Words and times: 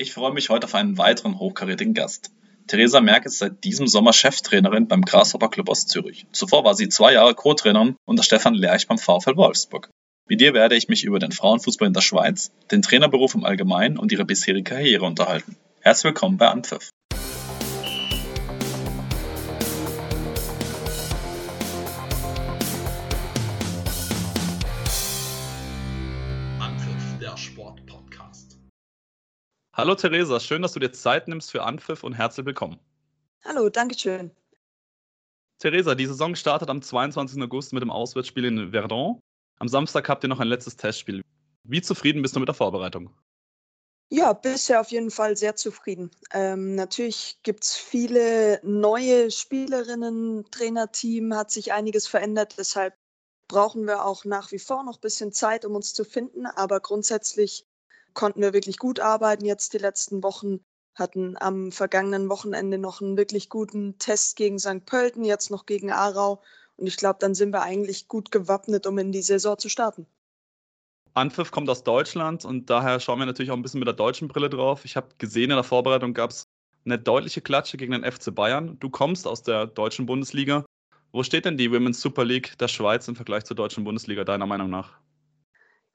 Ich 0.00 0.12
freue 0.12 0.32
mich 0.32 0.48
heute 0.48 0.64
auf 0.68 0.76
einen 0.76 0.96
weiteren 0.96 1.40
hochkarätigen 1.40 1.92
Gast. 1.92 2.30
Theresa 2.68 3.00
Merck 3.00 3.26
ist 3.26 3.38
seit 3.38 3.64
diesem 3.64 3.88
Sommer 3.88 4.12
Cheftrainerin 4.12 4.86
beim 4.86 5.02
Grasshopper 5.02 5.48
Club 5.48 5.68
aus 5.68 5.88
Zürich. 5.88 6.24
Zuvor 6.30 6.62
war 6.62 6.76
sie 6.76 6.88
zwei 6.88 7.14
Jahre 7.14 7.34
Co-Trainerin 7.34 7.96
unter 8.04 8.22
Stefan 8.22 8.54
Lerch 8.54 8.86
beim 8.86 8.98
VfL 8.98 9.36
Wolfsburg. 9.36 9.90
Mit 10.28 10.40
ihr 10.40 10.54
werde 10.54 10.76
ich 10.76 10.86
mich 10.86 11.02
über 11.02 11.18
den 11.18 11.32
Frauenfußball 11.32 11.88
in 11.88 11.94
der 11.94 12.02
Schweiz, 12.02 12.52
den 12.70 12.80
Trainerberuf 12.80 13.34
im 13.34 13.44
Allgemeinen 13.44 13.98
und 13.98 14.12
ihre 14.12 14.24
bisherige 14.24 14.70
Karriere 14.70 15.04
unterhalten. 15.04 15.56
Herzlich 15.80 16.04
willkommen 16.04 16.36
bei 16.36 16.46
Anpfiff. 16.46 16.90
Hallo 29.78 29.94
Theresa, 29.94 30.40
schön, 30.40 30.60
dass 30.60 30.72
du 30.72 30.80
dir 30.80 30.90
Zeit 30.90 31.28
nimmst 31.28 31.52
für 31.52 31.62
Anpfiff 31.62 32.02
und 32.02 32.12
herzlich 32.12 32.44
willkommen. 32.44 32.80
Hallo, 33.44 33.68
danke 33.68 33.96
schön. 33.96 34.32
Theresa, 35.60 35.94
die 35.94 36.06
Saison 36.06 36.34
startet 36.34 36.68
am 36.68 36.82
22. 36.82 37.40
August 37.40 37.72
mit 37.72 37.82
dem 37.82 37.92
Auswärtsspiel 37.92 38.46
in 38.46 38.72
Verdun. 38.72 39.20
Am 39.60 39.68
Samstag 39.68 40.08
habt 40.08 40.24
ihr 40.24 40.28
noch 40.28 40.40
ein 40.40 40.48
letztes 40.48 40.76
Testspiel. 40.76 41.22
Wie 41.62 41.80
zufrieden 41.80 42.22
bist 42.22 42.34
du 42.34 42.40
mit 42.40 42.48
der 42.48 42.56
Vorbereitung? 42.56 43.14
Ja, 44.08 44.32
bisher 44.32 44.80
auf 44.80 44.90
jeden 44.90 45.12
Fall 45.12 45.36
sehr 45.36 45.54
zufrieden. 45.54 46.10
Ähm, 46.32 46.74
natürlich 46.74 47.38
gibt 47.44 47.62
es 47.62 47.76
viele 47.76 48.58
neue 48.64 49.30
Spielerinnen, 49.30 50.44
Trainerteam, 50.50 51.36
hat 51.36 51.52
sich 51.52 51.72
einiges 51.72 52.08
verändert. 52.08 52.56
Deshalb 52.58 52.94
brauchen 53.46 53.86
wir 53.86 54.04
auch 54.04 54.24
nach 54.24 54.50
wie 54.50 54.58
vor 54.58 54.82
noch 54.82 54.96
ein 54.96 55.02
bisschen 55.02 55.30
Zeit, 55.30 55.64
um 55.64 55.76
uns 55.76 55.94
zu 55.94 56.04
finden. 56.04 56.46
Aber 56.46 56.80
grundsätzlich 56.80 57.67
konnten 58.18 58.40
wir 58.40 58.52
wirklich 58.52 58.78
gut 58.78 58.98
arbeiten 58.98 59.44
jetzt 59.44 59.74
die 59.74 59.78
letzten 59.78 60.24
Wochen. 60.24 60.58
Hatten 60.96 61.36
am 61.38 61.70
vergangenen 61.70 62.28
Wochenende 62.28 62.76
noch 62.76 63.00
einen 63.00 63.16
wirklich 63.16 63.48
guten 63.48 63.96
Test 63.98 64.34
gegen 64.34 64.58
St. 64.58 64.84
Pölten, 64.84 65.24
jetzt 65.24 65.52
noch 65.52 65.66
gegen 65.66 65.92
Aarau. 65.92 66.42
Und 66.76 66.88
ich 66.88 66.96
glaube, 66.96 67.20
dann 67.20 67.36
sind 67.36 67.52
wir 67.52 67.62
eigentlich 67.62 68.08
gut 68.08 68.32
gewappnet, 68.32 68.88
um 68.88 68.98
in 68.98 69.12
die 69.12 69.22
Saison 69.22 69.56
zu 69.56 69.68
starten. 69.68 70.04
Anpfiff 71.14 71.52
kommt 71.52 71.70
aus 71.70 71.84
Deutschland 71.84 72.44
und 72.44 72.68
daher 72.68 72.98
schauen 72.98 73.20
wir 73.20 73.26
natürlich 73.26 73.52
auch 73.52 73.56
ein 73.56 73.62
bisschen 73.62 73.78
mit 73.78 73.86
der 73.86 73.94
deutschen 73.94 74.26
Brille 74.26 74.50
drauf. 74.50 74.84
Ich 74.84 74.96
habe 74.96 75.10
gesehen, 75.18 75.52
in 75.52 75.56
der 75.56 75.62
Vorbereitung 75.62 76.12
gab 76.12 76.30
es 76.30 76.48
eine 76.84 76.98
deutliche 76.98 77.40
Klatsche 77.40 77.76
gegen 77.76 77.92
den 77.92 78.02
FC 78.02 78.34
Bayern. 78.34 78.80
Du 78.80 78.90
kommst 78.90 79.28
aus 79.28 79.44
der 79.44 79.68
deutschen 79.68 80.06
Bundesliga. 80.06 80.64
Wo 81.12 81.22
steht 81.22 81.44
denn 81.44 81.56
die 81.56 81.70
Women's 81.70 82.00
Super 82.00 82.24
League 82.24 82.58
der 82.58 82.66
Schweiz 82.66 83.06
im 83.06 83.14
Vergleich 83.14 83.44
zur 83.44 83.54
deutschen 83.54 83.84
Bundesliga, 83.84 84.24
deiner 84.24 84.46
Meinung 84.46 84.70
nach? 84.70 84.98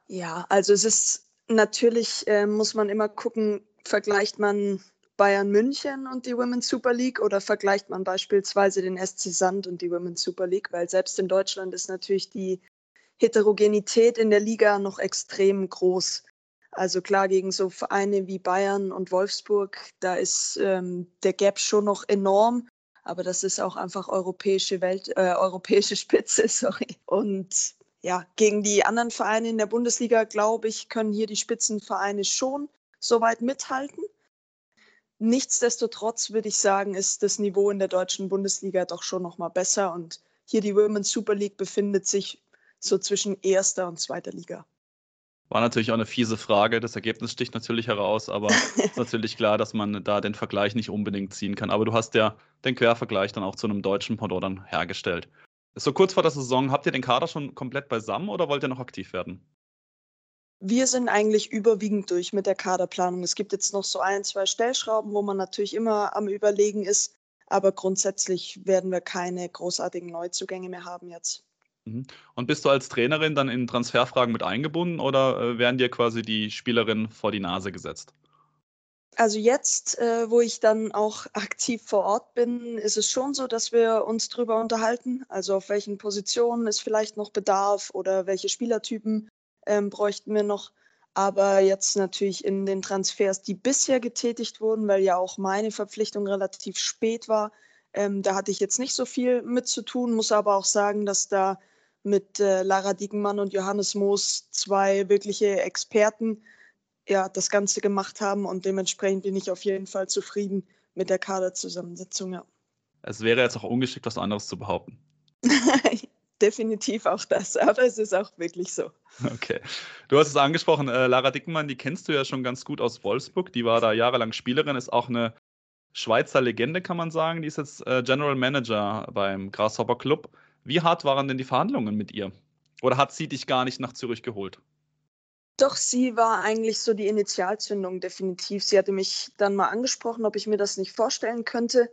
Ja, 0.08 0.46
also 0.48 0.72
es 0.72 0.86
ist 0.86 1.23
Natürlich 1.48 2.26
äh, 2.28 2.46
muss 2.46 2.74
man 2.74 2.90
immer 2.90 3.10
gucken, 3.10 3.66
vergleicht 3.84 4.40
man 4.40 4.82
Bayern 5.18 5.50
München 5.50 6.08
und 6.08 6.26
die 6.26 6.36
Women's 6.36 6.68
Super 6.68 6.94
League 6.94 7.22
oder 7.22 7.42
vergleicht 7.42 7.90
man 7.90 8.04
beispielsweise 8.04 8.82
den 8.82 8.98
SC 8.98 9.32
Sand 9.32 9.68
und 9.68 9.82
die 9.82 9.92
Women's 9.92 10.22
Super 10.22 10.48
League, 10.48 10.72
weil 10.72 10.90
selbst 10.90 11.20
in 11.20 11.28
Deutschland 11.28 11.74
ist 11.74 11.90
natürlich 11.90 12.30
die 12.30 12.62
Heterogenität 13.18 14.18
in 14.18 14.30
der 14.30 14.40
Liga 14.40 14.80
noch 14.80 15.00
extrem 15.00 15.70
groß. 15.70 16.24
Also 16.72 17.02
klar, 17.02 17.28
gegen 17.28 17.52
so 17.52 17.70
Vereine 17.70 18.26
wie 18.26 18.40
Bayern 18.40 18.92
und 18.92 19.12
Wolfsburg, 19.12 19.78
da 20.00 20.16
ist 20.16 20.58
ähm, 20.62 21.12
der 21.22 21.34
Gap 21.34 21.60
schon 21.60 21.86
noch 21.86 22.04
enorm, 22.08 22.68
aber 23.04 23.22
das 23.22 23.44
ist 23.44 23.60
auch 23.60 23.76
einfach 23.76 24.08
europäische 24.08 24.82
Welt, 24.82 25.10
äh, 25.16 25.36
europäische 25.36 25.96
Spitze, 25.96 26.48
sorry. 26.48 26.98
Und 27.06 27.76
ja, 28.04 28.28
gegen 28.36 28.64
die 28.64 28.86
anderen 28.86 29.12
Vereine 29.12 29.50
in 29.50 29.58
der 29.58 29.66
Bundesliga, 29.66 30.26
glaube 30.26 30.68
ich, 30.68 30.90
können 30.90 31.14
hier 31.14 31.26
die 31.26 31.38
Spitzenvereine 31.38 32.26
schon 32.26 32.70
soweit 33.00 33.42
mithalten. 33.42 34.04
Nichtsdestotrotz 35.20 36.32
würde 36.32 36.50
ich 36.50 36.58
sagen, 36.58 36.96
ist 36.96 37.24
das 37.24 37.40
Niveau 37.40 37.72
in 37.72 37.80
der 37.80 37.88
deutschen 37.88 38.28
Bundesliga 38.28 38.84
doch 38.84 39.04
schon 39.04 39.24
noch 39.24 39.38
mal 39.38 39.50
besser 39.50 39.94
und 39.94 40.22
hier 40.46 40.60
die 40.60 40.76
Women's 40.76 41.10
Super 41.10 41.34
League 41.34 41.56
befindet 41.56 42.06
sich 42.06 42.42
so 42.78 42.98
zwischen 42.98 43.38
erster 43.42 43.88
und 43.88 44.02
zweiter 44.02 44.32
Liga. 44.32 44.66
War 45.48 45.62
natürlich 45.62 45.92
auch 45.92 45.96
eine 45.96 46.06
fiese 46.06 46.36
Frage. 46.36 46.82
Das 46.82 46.96
Ergebnis 46.96 47.32
sticht 47.32 47.54
natürlich 47.54 47.88
heraus, 47.88 48.28
aber 48.28 48.48
es 48.48 48.76
ist 48.84 48.98
natürlich 48.98 49.38
klar, 49.38 49.58
dass 49.58 49.74
man 49.74 50.04
da 50.04 50.20
den 50.20 50.36
Vergleich 50.36 50.76
nicht 50.76 50.90
unbedingt 50.90 51.34
ziehen 51.34 51.56
kann. 51.56 51.70
Aber 51.70 51.86
du 51.86 51.94
hast 51.94 52.16
ja 52.16 52.36
den 52.66 52.76
Quervergleich 52.76 53.32
dann 53.32 53.44
auch 53.44 53.56
zu 53.56 53.68
einem 53.68 53.82
deutschen 53.82 54.18
Pendant 54.18 54.44
dann 54.44 54.66
So 55.76 55.92
kurz 55.92 56.14
vor 56.14 56.24
der 56.24 56.32
Saison, 56.32 56.72
habt 56.72 56.86
ihr 56.86 56.92
den 56.92 57.02
Kader 57.02 57.28
schon 57.28 57.56
komplett 57.56 57.90
beisammen 57.90 58.30
oder 58.30 58.48
wollt 58.48 58.64
ihr 58.64 58.70
noch 58.70 58.80
aktiv 58.80 59.14
werden? 59.14 59.44
Wir 60.60 60.88
sind 60.88 61.10
eigentlich 61.10 61.52
überwiegend 61.52 62.10
durch 62.10 62.32
mit 62.32 62.46
der 62.46 62.56
Kaderplanung. 62.56 63.24
Es 63.24 63.36
gibt 63.36 63.52
jetzt 63.52 63.74
noch 63.74 63.84
so 63.84 64.00
ein, 64.00 64.24
zwei 64.24 64.46
Stellschrauben, 64.46 65.12
wo 65.14 65.22
man 65.22 65.36
natürlich 65.36 65.74
immer 65.74 66.16
am 66.16 66.28
Überlegen 66.28 66.86
ist. 66.86 67.18
Aber 67.48 67.72
grundsätzlich 67.72 68.62
werden 68.66 68.92
wir 68.92 69.02
keine 69.02 69.48
großartigen 69.50 70.10
Neuzugänge 70.10 70.70
mehr 70.70 70.86
haben 70.86 71.10
jetzt. 71.10 71.44
Mhm. 71.86 72.06
Und 72.36 72.46
bist 72.48 72.64
du 72.64 72.70
als 72.70 72.88
Trainerin 72.88 73.36
dann 73.36 73.50
in 73.50 73.68
Transferfragen 73.68 74.32
mit 74.32 74.44
eingebunden 74.44 75.00
oder 75.00 75.42
äh, 75.42 75.58
werden 75.58 75.78
dir 75.78 75.90
quasi 75.90 76.22
die 76.22 76.50
Spielerinnen 76.50 77.10
vor 77.10 77.32
die 77.32 77.42
Nase 77.42 77.72
gesetzt? 77.72 78.14
Also 79.18 79.38
jetzt, 79.38 79.98
äh, 80.00 80.30
wo 80.30 80.42
ich 80.42 80.60
dann 80.60 80.92
auch 80.92 81.26
aktiv 81.34 81.82
vor 81.86 82.04
Ort 82.04 82.34
bin, 82.34 82.78
ist 82.78 82.98
es 82.98 83.10
schon 83.10 83.34
so, 83.34 83.48
dass 83.48 83.72
wir 83.72 84.06
uns 84.06 84.30
darüber 84.30 84.60
unterhalten. 84.60 85.26
Also 85.30 85.56
auf 85.56 85.70
welchen 85.70 85.98
Positionen 85.98 86.68
ist 86.68 86.80
vielleicht 86.80 87.18
noch 87.18 87.32
Bedarf 87.32 87.92
oder 87.94 88.26
welche 88.26 88.50
Spielertypen 88.50 89.30
ähm, 89.66 89.90
bräuchten 89.90 90.34
wir 90.34 90.44
noch. 90.44 90.72
Aber 91.14 91.60
jetzt 91.60 91.96
natürlich 91.96 92.44
in 92.44 92.66
den 92.66 92.82
Transfers, 92.82 93.42
die 93.42 93.54
bisher 93.54 94.00
getätigt 94.00 94.62
wurden, 94.62 94.88
weil 94.88 95.04
ja 95.04 95.18
auch 95.18 95.38
meine 95.38 95.72
Verpflichtung 95.72 96.28
relativ 96.28 96.78
spät 96.80 97.28
war, 97.28 97.52
ähm, 97.94 98.24
da 98.24 98.36
hatte 98.36 98.52
ich 98.52 98.60
jetzt 98.60 98.80
nicht 98.80 98.94
so 98.96 99.06
viel 99.06 99.44
mit 99.44 99.68
zu 99.68 99.84
tun, 99.84 100.14
muss 100.14 100.32
aber 100.32 100.56
auch 100.56 100.66
sagen, 100.66 101.06
dass 101.06 101.28
da 101.28 101.60
mit 102.02 102.40
äh, 102.40 102.64
Lara 102.64 102.94
Diegenmann 102.94 103.40
und 103.40 103.54
Johannes 103.54 103.96
Moos 103.96 104.50
zwei 104.52 105.08
wirkliche 105.10 105.62
Experten 105.62 106.44
ja, 107.08 107.30
das 107.30 107.50
Ganze 107.50 107.82
gemacht 107.82 108.22
haben 108.22 108.46
und 108.46 108.66
dementsprechend 108.66 109.24
bin 109.24 109.36
ich 109.36 109.52
auf 109.52 109.64
jeden 109.66 109.88
Fall 109.88 110.08
zufrieden 110.08 110.66
mit 110.96 111.10
der 111.10 111.20
Kaderzusammensetzung. 111.20 112.34
Ja. 112.34 112.46
Es 113.02 113.22
wäre 113.22 113.42
jetzt 113.42 113.58
auch 113.58 113.64
ungeschickt, 113.64 114.06
was 114.06 114.18
anderes 114.18 114.48
zu 114.48 114.58
behaupten. 114.58 114.98
Definitiv 116.42 117.06
auch 117.06 117.24
das, 117.26 117.56
aber 117.58 117.84
es 117.84 117.98
ist 117.98 118.14
auch 118.14 118.32
wirklich 118.38 118.74
so. 118.74 118.92
Okay. 119.34 119.60
Du 120.08 120.18
hast 120.18 120.28
es 120.28 120.36
angesprochen, 120.36 120.90
äh, 120.90 121.08
Lara 121.08 121.32
Dickmann, 121.32 121.68
die 121.68 121.78
kennst 121.78 122.08
du 122.08 122.14
ja 122.14 122.26
schon 122.26 122.44
ganz 122.44 122.66
gut 122.66 122.82
aus 122.82 123.04
Wolfsburg. 123.04 123.54
Die 123.54 123.66
war 123.66 123.80
da 123.82 123.94
jahrelang 123.94 124.34
Spielerin, 124.34 124.76
ist 124.76 124.92
auch 124.92 125.10
eine 125.10 125.34
Schweizer 125.94 126.42
Legende, 126.42 126.82
kann 126.82 126.98
man 126.98 127.12
sagen. 127.12 127.42
Die 127.42 127.48
ist 127.48 127.58
jetzt 127.58 127.86
äh, 127.86 128.02
General 128.04 128.36
Manager 128.36 129.08
beim 129.14 129.52
Grasshopper 129.52 129.98
Club. 129.98 130.30
Wie 130.64 130.82
hart 130.82 131.06
waren 131.06 131.28
denn 131.28 131.38
die 131.38 131.44
Verhandlungen 131.44 131.96
mit 131.96 132.12
ihr? 132.12 132.32
Oder 132.82 132.98
hat 132.98 133.14
sie 133.14 133.28
dich 133.28 133.48
gar 133.48 133.64
nicht 133.64 133.80
nach 133.80 133.94
Zürich 133.94 134.24
geholt? 134.24 134.60
Doch, 135.64 135.78
sie 135.78 136.18
war 136.18 136.42
eigentlich 136.42 136.82
so 136.82 136.94
die 136.94 137.08
Initialzündung, 137.08 138.02
definitiv. 138.02 138.66
Sie 138.66 138.78
hatte 138.78 138.92
mich 138.92 139.32
dann 139.38 139.56
mal 139.56 139.70
angesprochen, 139.70 140.26
ob 140.26 140.36
ich 140.36 140.46
mir 140.46 140.58
das 140.58 140.76
nicht 140.76 140.92
vorstellen 140.92 141.46
könnte. 141.46 141.90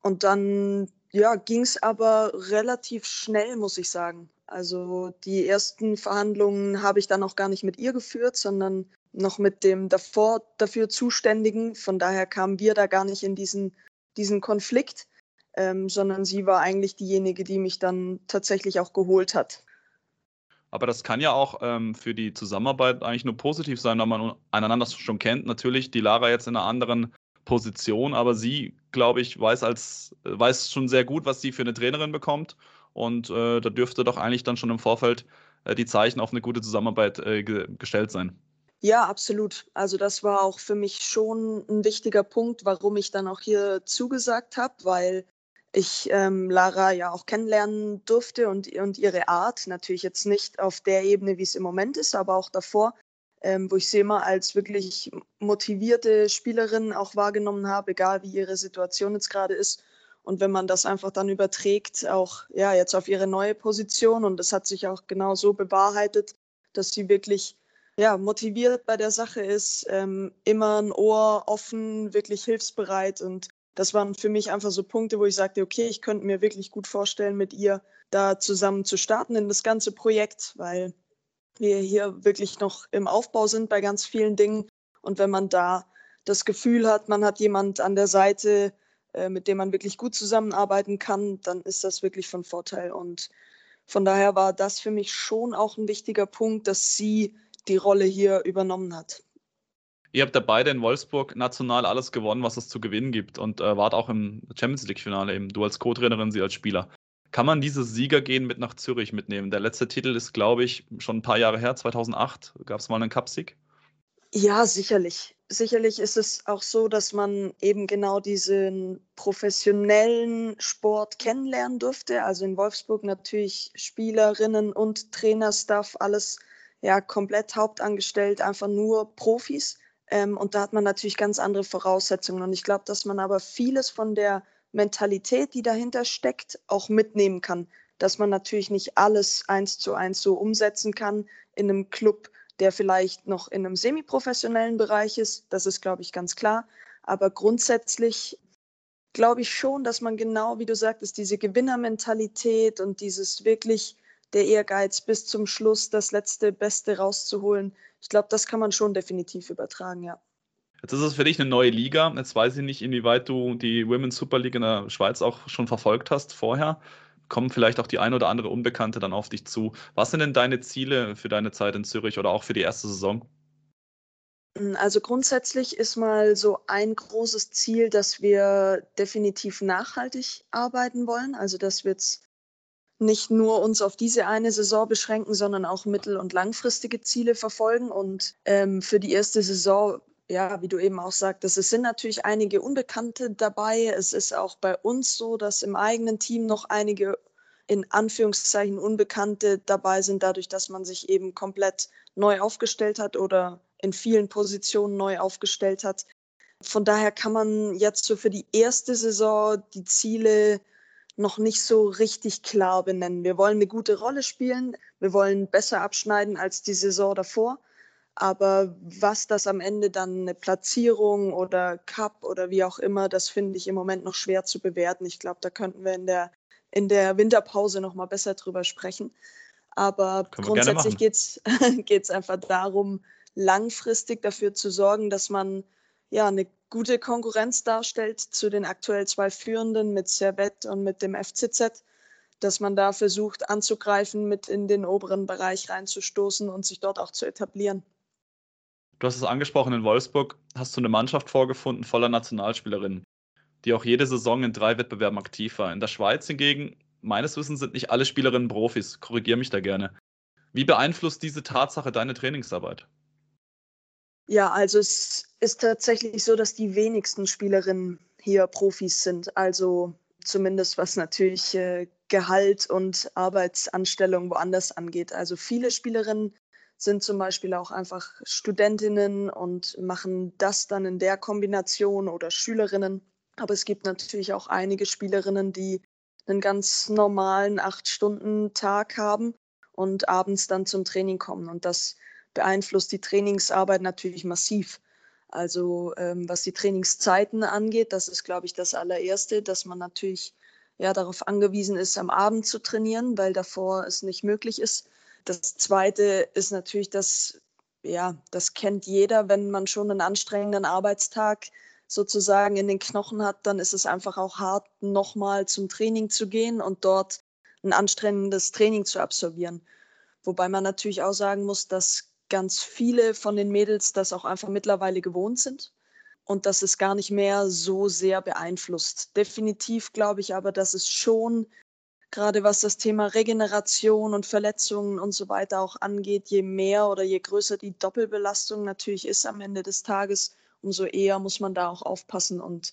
Und 0.00 0.24
dann 0.24 0.88
ja, 1.10 1.34
ging 1.34 1.60
es 1.60 1.82
aber 1.82 2.32
relativ 2.50 3.04
schnell, 3.04 3.56
muss 3.56 3.76
ich 3.76 3.90
sagen. 3.90 4.30
Also 4.46 5.12
die 5.24 5.46
ersten 5.46 5.98
Verhandlungen 5.98 6.80
habe 6.80 7.00
ich 7.00 7.06
dann 7.06 7.22
auch 7.22 7.36
gar 7.36 7.50
nicht 7.50 7.64
mit 7.64 7.76
ihr 7.76 7.92
geführt, 7.92 8.38
sondern 8.38 8.86
noch 9.12 9.38
mit 9.38 9.62
dem 9.62 9.90
davor 9.90 10.42
dafür 10.56 10.88
Zuständigen. 10.88 11.74
Von 11.74 11.98
daher 11.98 12.24
kamen 12.24 12.60
wir 12.60 12.72
da 12.72 12.86
gar 12.86 13.04
nicht 13.04 13.24
in 13.24 13.34
diesen, 13.34 13.76
diesen 14.16 14.40
Konflikt, 14.40 15.06
ähm, 15.54 15.90
sondern 15.90 16.24
sie 16.24 16.46
war 16.46 16.60
eigentlich 16.60 16.96
diejenige, 16.96 17.44
die 17.44 17.58
mich 17.58 17.78
dann 17.78 18.20
tatsächlich 18.26 18.80
auch 18.80 18.94
geholt 18.94 19.34
hat. 19.34 19.64
Aber 20.72 20.86
das 20.86 21.04
kann 21.04 21.20
ja 21.20 21.32
auch 21.32 21.58
ähm, 21.60 21.94
für 21.94 22.14
die 22.14 22.32
Zusammenarbeit 22.32 23.02
eigentlich 23.02 23.26
nur 23.26 23.36
positiv 23.36 23.78
sein, 23.78 23.98
wenn 23.98 24.08
man 24.08 24.32
einander 24.52 24.86
schon 24.86 25.18
kennt. 25.18 25.44
Natürlich 25.44 25.90
die 25.90 26.00
Lara 26.00 26.30
jetzt 26.30 26.48
in 26.48 26.56
einer 26.56 26.64
anderen 26.64 27.12
Position, 27.44 28.14
aber 28.14 28.34
sie, 28.34 28.74
glaube 28.90 29.20
ich, 29.20 29.38
weiß 29.38 29.64
als 29.64 30.16
weiß 30.24 30.70
schon 30.70 30.88
sehr 30.88 31.04
gut, 31.04 31.26
was 31.26 31.42
sie 31.42 31.52
für 31.52 31.60
eine 31.62 31.74
Trainerin 31.74 32.10
bekommt. 32.10 32.56
Und 32.94 33.28
äh, 33.28 33.60
da 33.60 33.68
dürfte 33.68 34.02
doch 34.02 34.16
eigentlich 34.16 34.44
dann 34.44 34.56
schon 34.56 34.70
im 34.70 34.78
Vorfeld 34.78 35.26
äh, 35.64 35.74
die 35.74 35.84
Zeichen 35.84 36.20
auf 36.20 36.32
eine 36.32 36.40
gute 36.40 36.62
Zusammenarbeit 36.62 37.18
äh, 37.18 37.42
ge 37.42 37.66
gestellt 37.78 38.10
sein. 38.10 38.38
Ja, 38.80 39.04
absolut. 39.04 39.66
Also 39.74 39.98
das 39.98 40.24
war 40.24 40.42
auch 40.42 40.58
für 40.58 40.74
mich 40.74 41.02
schon 41.02 41.66
ein 41.68 41.84
wichtiger 41.84 42.24
Punkt, 42.24 42.64
warum 42.64 42.96
ich 42.96 43.10
dann 43.10 43.28
auch 43.28 43.40
hier 43.40 43.82
zugesagt 43.84 44.56
habe, 44.56 44.74
weil 44.84 45.26
ich 45.72 46.08
ähm, 46.10 46.50
Lara 46.50 46.92
ja 46.92 47.10
auch 47.10 47.26
kennenlernen 47.26 48.04
durfte 48.04 48.48
und, 48.48 48.70
und 48.76 48.98
ihre 48.98 49.28
Art. 49.28 49.66
Natürlich 49.66 50.02
jetzt 50.02 50.26
nicht 50.26 50.58
auf 50.58 50.80
der 50.80 51.04
Ebene, 51.04 51.38
wie 51.38 51.42
es 51.42 51.54
im 51.54 51.62
Moment 51.62 51.96
ist, 51.96 52.14
aber 52.14 52.36
auch 52.36 52.50
davor, 52.50 52.94
ähm, 53.40 53.70
wo 53.70 53.76
ich 53.76 53.88
sie 53.88 54.00
immer 54.00 54.24
als 54.24 54.54
wirklich 54.54 55.10
motivierte 55.38 56.28
Spielerin 56.28 56.92
auch 56.92 57.16
wahrgenommen 57.16 57.68
habe, 57.68 57.92
egal 57.92 58.22
wie 58.22 58.30
ihre 58.30 58.56
Situation 58.56 59.14
jetzt 59.14 59.30
gerade 59.30 59.54
ist. 59.54 59.82
Und 60.22 60.40
wenn 60.40 60.52
man 60.52 60.66
das 60.66 60.86
einfach 60.86 61.10
dann 61.10 61.28
überträgt, 61.28 62.08
auch 62.08 62.44
ja 62.50 62.74
jetzt 62.74 62.94
auf 62.94 63.08
ihre 63.08 63.26
neue 63.26 63.54
Position 63.54 64.24
und 64.24 64.36
das 64.36 64.52
hat 64.52 64.66
sich 64.66 64.86
auch 64.86 65.06
genau 65.06 65.34
so 65.34 65.52
bewahrheitet, 65.52 66.34
dass 66.74 66.90
sie 66.90 67.08
wirklich 67.08 67.56
ja, 67.96 68.16
motiviert 68.16 68.86
bei 68.86 68.96
der 68.96 69.10
Sache 69.10 69.40
ist, 69.40 69.86
ähm, 69.88 70.32
immer 70.44 70.80
ein 70.80 70.92
Ohr 70.92 71.44
offen, 71.46 72.14
wirklich 72.14 72.44
hilfsbereit. 72.44 73.20
Und 73.20 73.48
das 73.74 73.94
waren 73.94 74.14
für 74.14 74.28
mich 74.28 74.50
einfach 74.50 74.70
so 74.70 74.82
Punkte, 74.82 75.18
wo 75.18 75.24
ich 75.24 75.34
sagte, 75.34 75.62
okay, 75.62 75.86
ich 75.86 76.02
könnte 76.02 76.26
mir 76.26 76.40
wirklich 76.40 76.70
gut 76.70 76.86
vorstellen, 76.86 77.36
mit 77.36 77.52
ihr 77.52 77.82
da 78.10 78.38
zusammen 78.38 78.84
zu 78.84 78.96
starten 78.96 79.36
in 79.36 79.48
das 79.48 79.62
ganze 79.62 79.92
Projekt, 79.92 80.52
weil 80.56 80.92
wir 81.58 81.78
hier 81.78 82.24
wirklich 82.24 82.60
noch 82.60 82.86
im 82.90 83.08
Aufbau 83.08 83.46
sind 83.46 83.68
bei 83.68 83.80
ganz 83.80 84.04
vielen 84.04 84.36
Dingen. 84.36 84.68
Und 85.00 85.18
wenn 85.18 85.30
man 85.30 85.48
da 85.48 85.86
das 86.24 86.44
Gefühl 86.44 86.88
hat, 86.88 87.08
man 87.08 87.24
hat 87.24 87.40
jemand 87.40 87.80
an 87.80 87.94
der 87.96 88.06
Seite, 88.06 88.72
äh, 89.14 89.28
mit 89.28 89.48
dem 89.48 89.56
man 89.56 89.72
wirklich 89.72 89.96
gut 89.96 90.14
zusammenarbeiten 90.14 90.98
kann, 90.98 91.40
dann 91.40 91.62
ist 91.62 91.84
das 91.84 92.02
wirklich 92.02 92.28
von 92.28 92.44
Vorteil. 92.44 92.92
Und 92.92 93.30
von 93.86 94.04
daher 94.04 94.34
war 94.34 94.52
das 94.52 94.80
für 94.80 94.90
mich 94.90 95.12
schon 95.12 95.54
auch 95.54 95.76
ein 95.76 95.88
wichtiger 95.88 96.26
Punkt, 96.26 96.66
dass 96.68 96.94
sie 96.96 97.36
die 97.68 97.76
Rolle 97.76 98.04
hier 98.04 98.42
übernommen 98.44 98.94
hat. 98.96 99.22
Ihr 100.12 100.22
habt 100.22 100.34
ja 100.34 100.40
beide 100.42 100.70
in 100.70 100.82
Wolfsburg 100.82 101.36
national 101.36 101.86
alles 101.86 102.12
gewonnen, 102.12 102.42
was 102.42 102.58
es 102.58 102.68
zu 102.68 102.80
gewinnen 102.80 103.12
gibt 103.12 103.38
und 103.38 103.60
äh, 103.60 103.76
wart 103.76 103.94
auch 103.94 104.10
im 104.10 104.42
Champions 104.54 104.86
League-Finale 104.86 105.34
eben. 105.34 105.48
Du 105.48 105.64
als 105.64 105.78
Co-Trainerin, 105.78 106.30
sie 106.30 106.42
als 106.42 106.52
Spieler. 106.52 106.88
Kann 107.30 107.46
man 107.46 107.62
dieses 107.62 107.94
Siegergehen 107.94 108.46
mit 108.46 108.58
nach 108.58 108.74
Zürich 108.74 109.14
mitnehmen? 109.14 109.50
Der 109.50 109.60
letzte 109.60 109.88
Titel 109.88 110.14
ist, 110.14 110.34
glaube 110.34 110.64
ich, 110.64 110.84
schon 110.98 111.18
ein 111.18 111.22
paar 111.22 111.38
Jahre 111.38 111.58
her, 111.58 111.74
2008. 111.74 112.52
Gab 112.66 112.80
es 112.80 112.90
mal 112.90 112.96
einen 112.96 113.08
Cupsieg? 113.08 113.56
Ja, 114.34 114.66
sicherlich. 114.66 115.34
Sicherlich 115.48 115.98
ist 115.98 116.18
es 116.18 116.46
auch 116.46 116.62
so, 116.62 116.88
dass 116.88 117.14
man 117.14 117.52
eben 117.62 117.86
genau 117.86 118.20
diesen 118.20 119.00
professionellen 119.16 120.56
Sport 120.58 121.18
kennenlernen 121.18 121.78
durfte. 121.78 122.22
Also 122.22 122.44
in 122.44 122.58
Wolfsburg 122.58 123.02
natürlich 123.02 123.70
Spielerinnen 123.74 124.72
und 124.72 125.12
Trainerstaff, 125.12 125.96
alles 126.00 126.38
ja 126.82 127.00
komplett 127.00 127.56
hauptangestellt, 127.56 128.42
einfach 128.42 128.68
nur 128.68 129.14
Profis. 129.16 129.78
Ähm, 130.12 130.36
und 130.36 130.54
da 130.54 130.60
hat 130.60 130.74
man 130.74 130.84
natürlich 130.84 131.16
ganz 131.16 131.38
andere 131.38 131.64
Voraussetzungen. 131.64 132.42
Und 132.42 132.52
ich 132.52 132.64
glaube, 132.64 132.84
dass 132.84 133.06
man 133.06 133.18
aber 133.18 133.40
vieles 133.40 133.88
von 133.88 134.14
der 134.14 134.42
Mentalität, 134.72 135.54
die 135.54 135.62
dahinter 135.62 136.04
steckt, 136.04 136.60
auch 136.66 136.90
mitnehmen 136.90 137.40
kann. 137.40 137.66
Dass 137.96 138.18
man 138.18 138.28
natürlich 138.28 138.70
nicht 138.70 138.98
alles 138.98 139.44
eins 139.48 139.78
zu 139.78 139.94
eins 139.94 140.20
so 140.20 140.34
umsetzen 140.34 140.94
kann 140.94 141.26
in 141.54 141.70
einem 141.70 141.88
Club, 141.88 142.28
der 142.60 142.72
vielleicht 142.72 143.26
noch 143.26 143.48
in 143.48 143.64
einem 143.64 143.74
semiprofessionellen 143.74 144.76
Bereich 144.76 145.16
ist. 145.16 145.46
Das 145.48 145.64
ist, 145.64 145.80
glaube 145.80 146.02
ich, 146.02 146.12
ganz 146.12 146.36
klar. 146.36 146.68
Aber 147.02 147.30
grundsätzlich 147.30 148.38
glaube 149.14 149.40
ich 149.40 149.48
schon, 149.48 149.82
dass 149.82 150.02
man 150.02 150.18
genau, 150.18 150.58
wie 150.58 150.66
du 150.66 150.76
sagtest, 150.76 151.16
diese 151.16 151.38
Gewinnermentalität 151.38 152.80
und 152.80 153.00
dieses 153.00 153.46
wirklich 153.46 153.96
der 154.32 154.46
Ehrgeiz 154.46 155.00
bis 155.00 155.26
zum 155.26 155.46
Schluss 155.46 155.90
das 155.90 156.12
letzte 156.12 156.52
Beste 156.52 156.98
rauszuholen. 156.98 157.74
Ich 158.00 158.08
glaube, 158.08 158.28
das 158.30 158.46
kann 158.46 158.60
man 158.60 158.72
schon 158.72 158.94
definitiv 158.94 159.50
übertragen, 159.50 160.02
ja. 160.02 160.20
Jetzt 160.82 160.92
ist 160.94 161.00
es 161.00 161.14
für 161.14 161.22
dich 161.22 161.38
eine 161.38 161.48
neue 161.48 161.70
Liga. 161.70 162.12
Jetzt 162.16 162.34
weiß 162.34 162.56
ich 162.56 162.64
nicht, 162.64 162.82
inwieweit 162.82 163.28
du 163.28 163.54
die 163.54 163.86
Women's 163.86 164.16
Super 164.16 164.40
League 164.40 164.56
in 164.56 164.62
der 164.62 164.90
Schweiz 164.90 165.22
auch 165.22 165.48
schon 165.48 165.68
verfolgt 165.68 166.10
hast 166.10 166.32
vorher. 166.32 166.80
Kommen 167.28 167.50
vielleicht 167.50 167.78
auch 167.78 167.86
die 167.86 168.00
ein 168.00 168.14
oder 168.14 168.28
andere 168.28 168.48
Unbekannte 168.48 168.98
dann 168.98 169.12
auf 169.12 169.28
dich 169.28 169.46
zu. 169.46 169.72
Was 169.94 170.10
sind 170.10 170.20
denn 170.20 170.32
deine 170.32 170.60
Ziele 170.60 171.14
für 171.14 171.28
deine 171.28 171.52
Zeit 171.52 171.76
in 171.76 171.84
Zürich 171.84 172.18
oder 172.18 172.30
auch 172.30 172.42
für 172.42 172.52
die 172.52 172.62
erste 172.62 172.88
Saison? 172.88 173.24
Also 174.74 175.00
grundsätzlich 175.00 175.78
ist 175.78 175.96
mal 175.96 176.34
so 176.34 176.58
ein 176.66 176.94
großes 176.94 177.50
Ziel, 177.50 177.88
dass 177.88 178.20
wir 178.20 178.86
definitiv 178.98 179.62
nachhaltig 179.62 180.44
arbeiten 180.50 181.06
wollen. 181.06 181.36
Also 181.36 181.58
dass 181.58 181.84
wir 181.84 181.92
jetzt 181.92 182.24
nicht 183.02 183.30
nur 183.30 183.60
uns 183.60 183.82
auf 183.82 183.96
diese 183.96 184.26
eine 184.26 184.52
Saison 184.52 184.88
beschränken, 184.88 185.34
sondern 185.34 185.64
auch 185.64 185.84
mittel- 185.84 186.16
und 186.16 186.32
langfristige 186.32 187.00
Ziele 187.00 187.34
verfolgen. 187.34 187.90
Und 187.90 188.34
ähm, 188.44 188.80
für 188.82 189.00
die 189.00 189.12
erste 189.12 189.42
Saison, 189.42 190.00
ja, 190.28 190.62
wie 190.62 190.68
du 190.68 190.78
eben 190.78 190.98
auch 190.98 191.12
sagtest, 191.12 191.58
es 191.58 191.70
sind 191.70 191.82
natürlich 191.82 192.24
einige 192.24 192.62
Unbekannte 192.62 193.30
dabei. 193.30 193.86
Es 193.86 194.12
ist 194.12 194.34
auch 194.34 194.56
bei 194.56 194.76
uns 194.76 195.16
so, 195.16 195.36
dass 195.36 195.62
im 195.62 195.76
eigenen 195.76 196.18
Team 196.18 196.46
noch 196.46 196.64
einige 196.64 197.18
in 197.66 197.90
Anführungszeichen 197.90 198.78
Unbekannte 198.78 199.58
dabei 199.58 200.02
sind, 200.02 200.22
dadurch, 200.22 200.48
dass 200.48 200.68
man 200.68 200.84
sich 200.84 201.08
eben 201.08 201.34
komplett 201.34 201.88
neu 202.14 202.40
aufgestellt 202.40 202.98
hat 202.98 203.16
oder 203.16 203.60
in 203.78 203.92
vielen 203.92 204.28
Positionen 204.28 204.96
neu 204.96 205.18
aufgestellt 205.18 205.84
hat. 205.84 206.06
Von 206.60 206.84
daher 206.84 207.10
kann 207.10 207.32
man 207.32 207.74
jetzt 207.74 208.04
so 208.04 208.16
für 208.16 208.30
die 208.30 208.46
erste 208.52 208.94
Saison 208.94 209.62
die 209.74 209.84
Ziele 209.84 210.60
noch 211.16 211.38
nicht 211.38 211.62
so 211.62 211.88
richtig 211.88 212.42
klar 212.42 212.82
benennen. 212.84 213.24
Wir 213.24 213.36
wollen 213.36 213.56
eine 213.56 213.66
gute 213.66 213.98
Rolle 213.98 214.22
spielen, 214.22 214.76
wir 214.98 215.12
wollen 215.12 215.46
besser 215.48 215.82
abschneiden 215.82 216.36
als 216.36 216.62
die 216.62 216.74
Saison 216.74 217.14
davor. 217.14 217.58
Aber 218.14 218.76
was 218.82 219.26
das 219.26 219.46
am 219.46 219.60
Ende 219.60 219.90
dann 219.90 220.22
eine 220.22 220.34
Platzierung 220.34 221.32
oder 221.32 221.78
Cup 221.78 222.24
oder 222.24 222.50
wie 222.50 222.62
auch 222.62 222.78
immer, 222.78 223.08
das 223.08 223.28
finde 223.28 223.56
ich 223.56 223.68
im 223.68 223.74
Moment 223.74 224.04
noch 224.04 224.14
schwer 224.14 224.44
zu 224.44 224.60
bewerten. 224.60 225.06
Ich 225.06 225.18
glaube, 225.18 225.38
da 225.40 225.48
könnten 225.48 225.84
wir 225.84 225.94
in 225.94 226.06
der, 226.06 226.30
in 226.70 226.88
der 226.88 227.16
Winterpause 227.16 227.80
noch 227.80 227.94
mal 227.94 228.06
besser 228.06 228.34
drüber 228.34 228.64
sprechen. 228.64 229.14
Aber 229.70 230.28
grundsätzlich 230.30 230.98
geht 230.98 231.14
es 231.14 231.40
einfach 232.10 232.36
darum, 232.36 233.02
langfristig 233.34 234.20
dafür 234.20 234.52
zu 234.52 234.70
sorgen, 234.70 235.08
dass 235.08 235.30
man 235.30 235.64
ja 236.12 236.28
eine 236.28 236.46
gute 236.68 236.98
Konkurrenz 236.98 237.64
darstellt 237.64 238.20
zu 238.20 238.50
den 238.50 238.64
aktuell 238.64 239.06
zwei 239.06 239.30
Führenden 239.30 239.92
mit 239.92 240.08
Servette 240.08 240.70
und 240.70 240.84
mit 240.84 241.02
dem 241.02 241.14
FCZ, 241.14 241.84
dass 242.38 242.60
man 242.60 242.76
da 242.76 242.92
versucht 242.92 243.48
anzugreifen, 243.48 244.28
mit 244.28 244.48
in 244.48 244.68
den 244.68 244.84
oberen 244.84 245.26
Bereich 245.26 245.70
reinzustoßen 245.70 246.48
und 246.48 246.66
sich 246.66 246.80
dort 246.80 246.98
auch 246.98 247.10
zu 247.10 247.26
etablieren. 247.26 247.82
Du 248.98 249.06
hast 249.06 249.16
es 249.16 249.24
angesprochen, 249.24 249.72
in 249.72 249.84
Wolfsburg 249.84 250.36
hast 250.54 250.76
du 250.76 250.80
eine 250.80 250.88
Mannschaft 250.88 251.30
vorgefunden 251.30 251.84
voller 251.84 252.08
Nationalspielerinnen, 252.08 253.04
die 253.64 253.72
auch 253.72 253.84
jede 253.84 254.06
Saison 254.06 254.44
in 254.44 254.52
drei 254.52 254.78
Wettbewerben 254.78 255.18
aktiv 255.18 255.58
war. 255.58 255.72
In 255.72 255.80
der 255.80 255.88
Schweiz 255.88 256.26
hingegen, 256.26 256.76
meines 257.00 257.36
Wissens, 257.36 257.60
sind 257.60 257.72
nicht 257.72 257.90
alle 257.90 258.04
Spielerinnen 258.04 258.48
Profis. 258.48 259.00
Korrigiere 259.00 259.38
mich 259.38 259.50
da 259.50 259.60
gerne. 259.60 259.92
Wie 260.52 260.64
beeinflusst 260.64 261.22
diese 261.22 261.42
Tatsache 261.42 261.90
deine 261.90 262.14
Trainingsarbeit? 262.14 262.86
Ja, 264.32 264.50
also 264.50 264.78
es 264.78 265.24
ist 265.40 265.60
tatsächlich 265.60 266.24
so, 266.24 266.36
dass 266.36 266.54
die 266.54 266.74
wenigsten 266.74 267.26
Spielerinnen 267.26 267.98
hier 268.18 268.46
Profis 268.46 269.02
sind. 269.02 269.36
Also 269.36 269.92
zumindest 270.24 270.78
was 270.78 270.96
natürlich 270.96 271.54
äh, 271.54 271.88
Gehalt 272.08 272.64
und 272.70 273.12
Arbeitsanstellung 273.14 274.30
woanders 274.30 274.72
angeht. 274.72 275.12
Also 275.12 275.36
viele 275.36 275.70
Spielerinnen 275.70 276.34
sind 276.78 277.02
zum 277.02 277.18
Beispiel 277.18 277.52
auch 277.52 277.72
einfach 277.72 278.10
Studentinnen 278.22 279.28
und 279.28 279.76
machen 279.78 280.32
das 280.38 280.66
dann 280.66 280.86
in 280.86 280.98
der 280.98 281.18
Kombination 281.18 282.08
oder 282.08 282.30
Schülerinnen. 282.30 283.02
Aber 283.36 283.52
es 283.52 283.66
gibt 283.66 283.84
natürlich 283.84 284.32
auch 284.32 284.46
einige 284.46 284.86
Spielerinnen, 284.86 285.52
die 285.52 285.82
einen 286.24 286.40
ganz 286.40 286.88
normalen 286.88 287.60
Acht-Stunden-Tag 287.60 288.96
haben 288.96 289.34
und 289.72 290.08
abends 290.08 290.46
dann 290.46 290.64
zum 290.64 290.86
Training 290.86 291.18
kommen. 291.18 291.50
Und 291.50 291.66
das 291.66 291.96
beeinflusst 292.34 292.92
die 292.92 293.00
Trainingsarbeit 293.00 293.82
natürlich 293.82 294.24
massiv. 294.24 294.80
Also 295.28 295.94
ähm, 295.96 296.28
was 296.28 296.42
die 296.42 296.52
Trainingszeiten 296.52 297.42
angeht, 297.42 297.92
das 297.92 298.08
ist, 298.08 298.24
glaube 298.24 298.46
ich, 298.46 298.52
das 298.52 298.74
allererste, 298.74 299.42
dass 299.42 299.64
man 299.64 299.78
natürlich 299.78 300.34
ja, 300.78 300.92
darauf 300.92 301.26
angewiesen 301.26 301.76
ist, 301.76 301.96
am 301.96 302.10
Abend 302.10 302.46
zu 302.46 302.58
trainieren, 302.58 303.16
weil 303.16 303.32
davor 303.32 303.86
es 303.86 304.02
nicht 304.02 304.24
möglich 304.24 304.60
ist. 304.60 304.88
Das 305.24 305.40
zweite 305.56 306.28
ist 306.34 306.50
natürlich, 306.50 306.90
dass, 306.90 307.40
ja, 307.82 308.16
das 308.30 308.54
kennt 308.54 308.86
jeder, 308.86 309.28
wenn 309.28 309.50
man 309.50 309.66
schon 309.66 309.90
einen 309.90 310.00
anstrengenden 310.00 310.64
Arbeitstag 310.64 311.46
sozusagen 311.86 312.56
in 312.56 312.68
den 312.68 312.78
Knochen 312.78 313.22
hat, 313.24 313.46
dann 313.46 313.58
ist 313.58 313.74
es 313.74 313.86
einfach 313.86 314.16
auch 314.16 314.38
hart, 314.38 314.66
nochmal 314.80 315.46
zum 315.46 315.68
Training 315.68 316.10
zu 316.10 316.28
gehen 316.28 316.60
und 316.60 316.84
dort 316.84 317.22
ein 317.62 317.72
anstrengendes 317.72 318.50
Training 318.50 318.84
zu 318.84 318.98
absolvieren. 318.98 319.64
Wobei 320.24 320.48
man 320.48 320.64
natürlich 320.64 321.02
auch 321.02 321.12
sagen 321.12 321.44
muss, 321.44 321.68
dass 321.68 322.11
ganz 322.32 322.62
viele 322.62 323.12
von 323.12 323.36
den 323.36 323.50
Mädels 323.50 323.92
das 323.92 324.14
auch 324.14 324.24
einfach 324.24 324.48
mittlerweile 324.48 325.02
gewohnt 325.02 325.38
sind 325.38 325.70
und 326.24 326.46
dass 326.46 326.62
es 326.62 326.78
gar 326.78 326.94
nicht 326.94 327.10
mehr 327.10 327.50
so 327.50 327.88
sehr 327.88 328.22
beeinflusst. 328.22 329.14
Definitiv 329.18 329.92
glaube 329.92 330.22
ich 330.22 330.34
aber, 330.34 330.50
dass 330.50 330.72
es 330.72 330.88
schon, 330.88 331.46
gerade 332.10 332.42
was 332.42 332.60
das 332.60 332.78
Thema 332.78 333.08
Regeneration 333.08 334.14
und 334.14 334.24
Verletzungen 334.24 334.98
und 334.98 335.12
so 335.12 335.28
weiter 335.28 335.60
auch 335.60 335.76
angeht, 335.82 336.30
je 336.30 336.40
mehr 336.40 336.88
oder 336.88 337.02
je 337.02 337.20
größer 337.20 337.58
die 337.58 337.78
Doppelbelastung 337.78 338.64
natürlich 338.64 339.06
ist 339.06 339.26
am 339.26 339.42
Ende 339.42 339.62
des 339.62 339.82
Tages, 339.82 340.34
umso 340.62 340.84
eher 340.84 341.18
muss 341.18 341.38
man 341.38 341.52
da 341.52 341.68
auch 341.68 341.82
aufpassen. 341.82 342.40
Und 342.40 342.72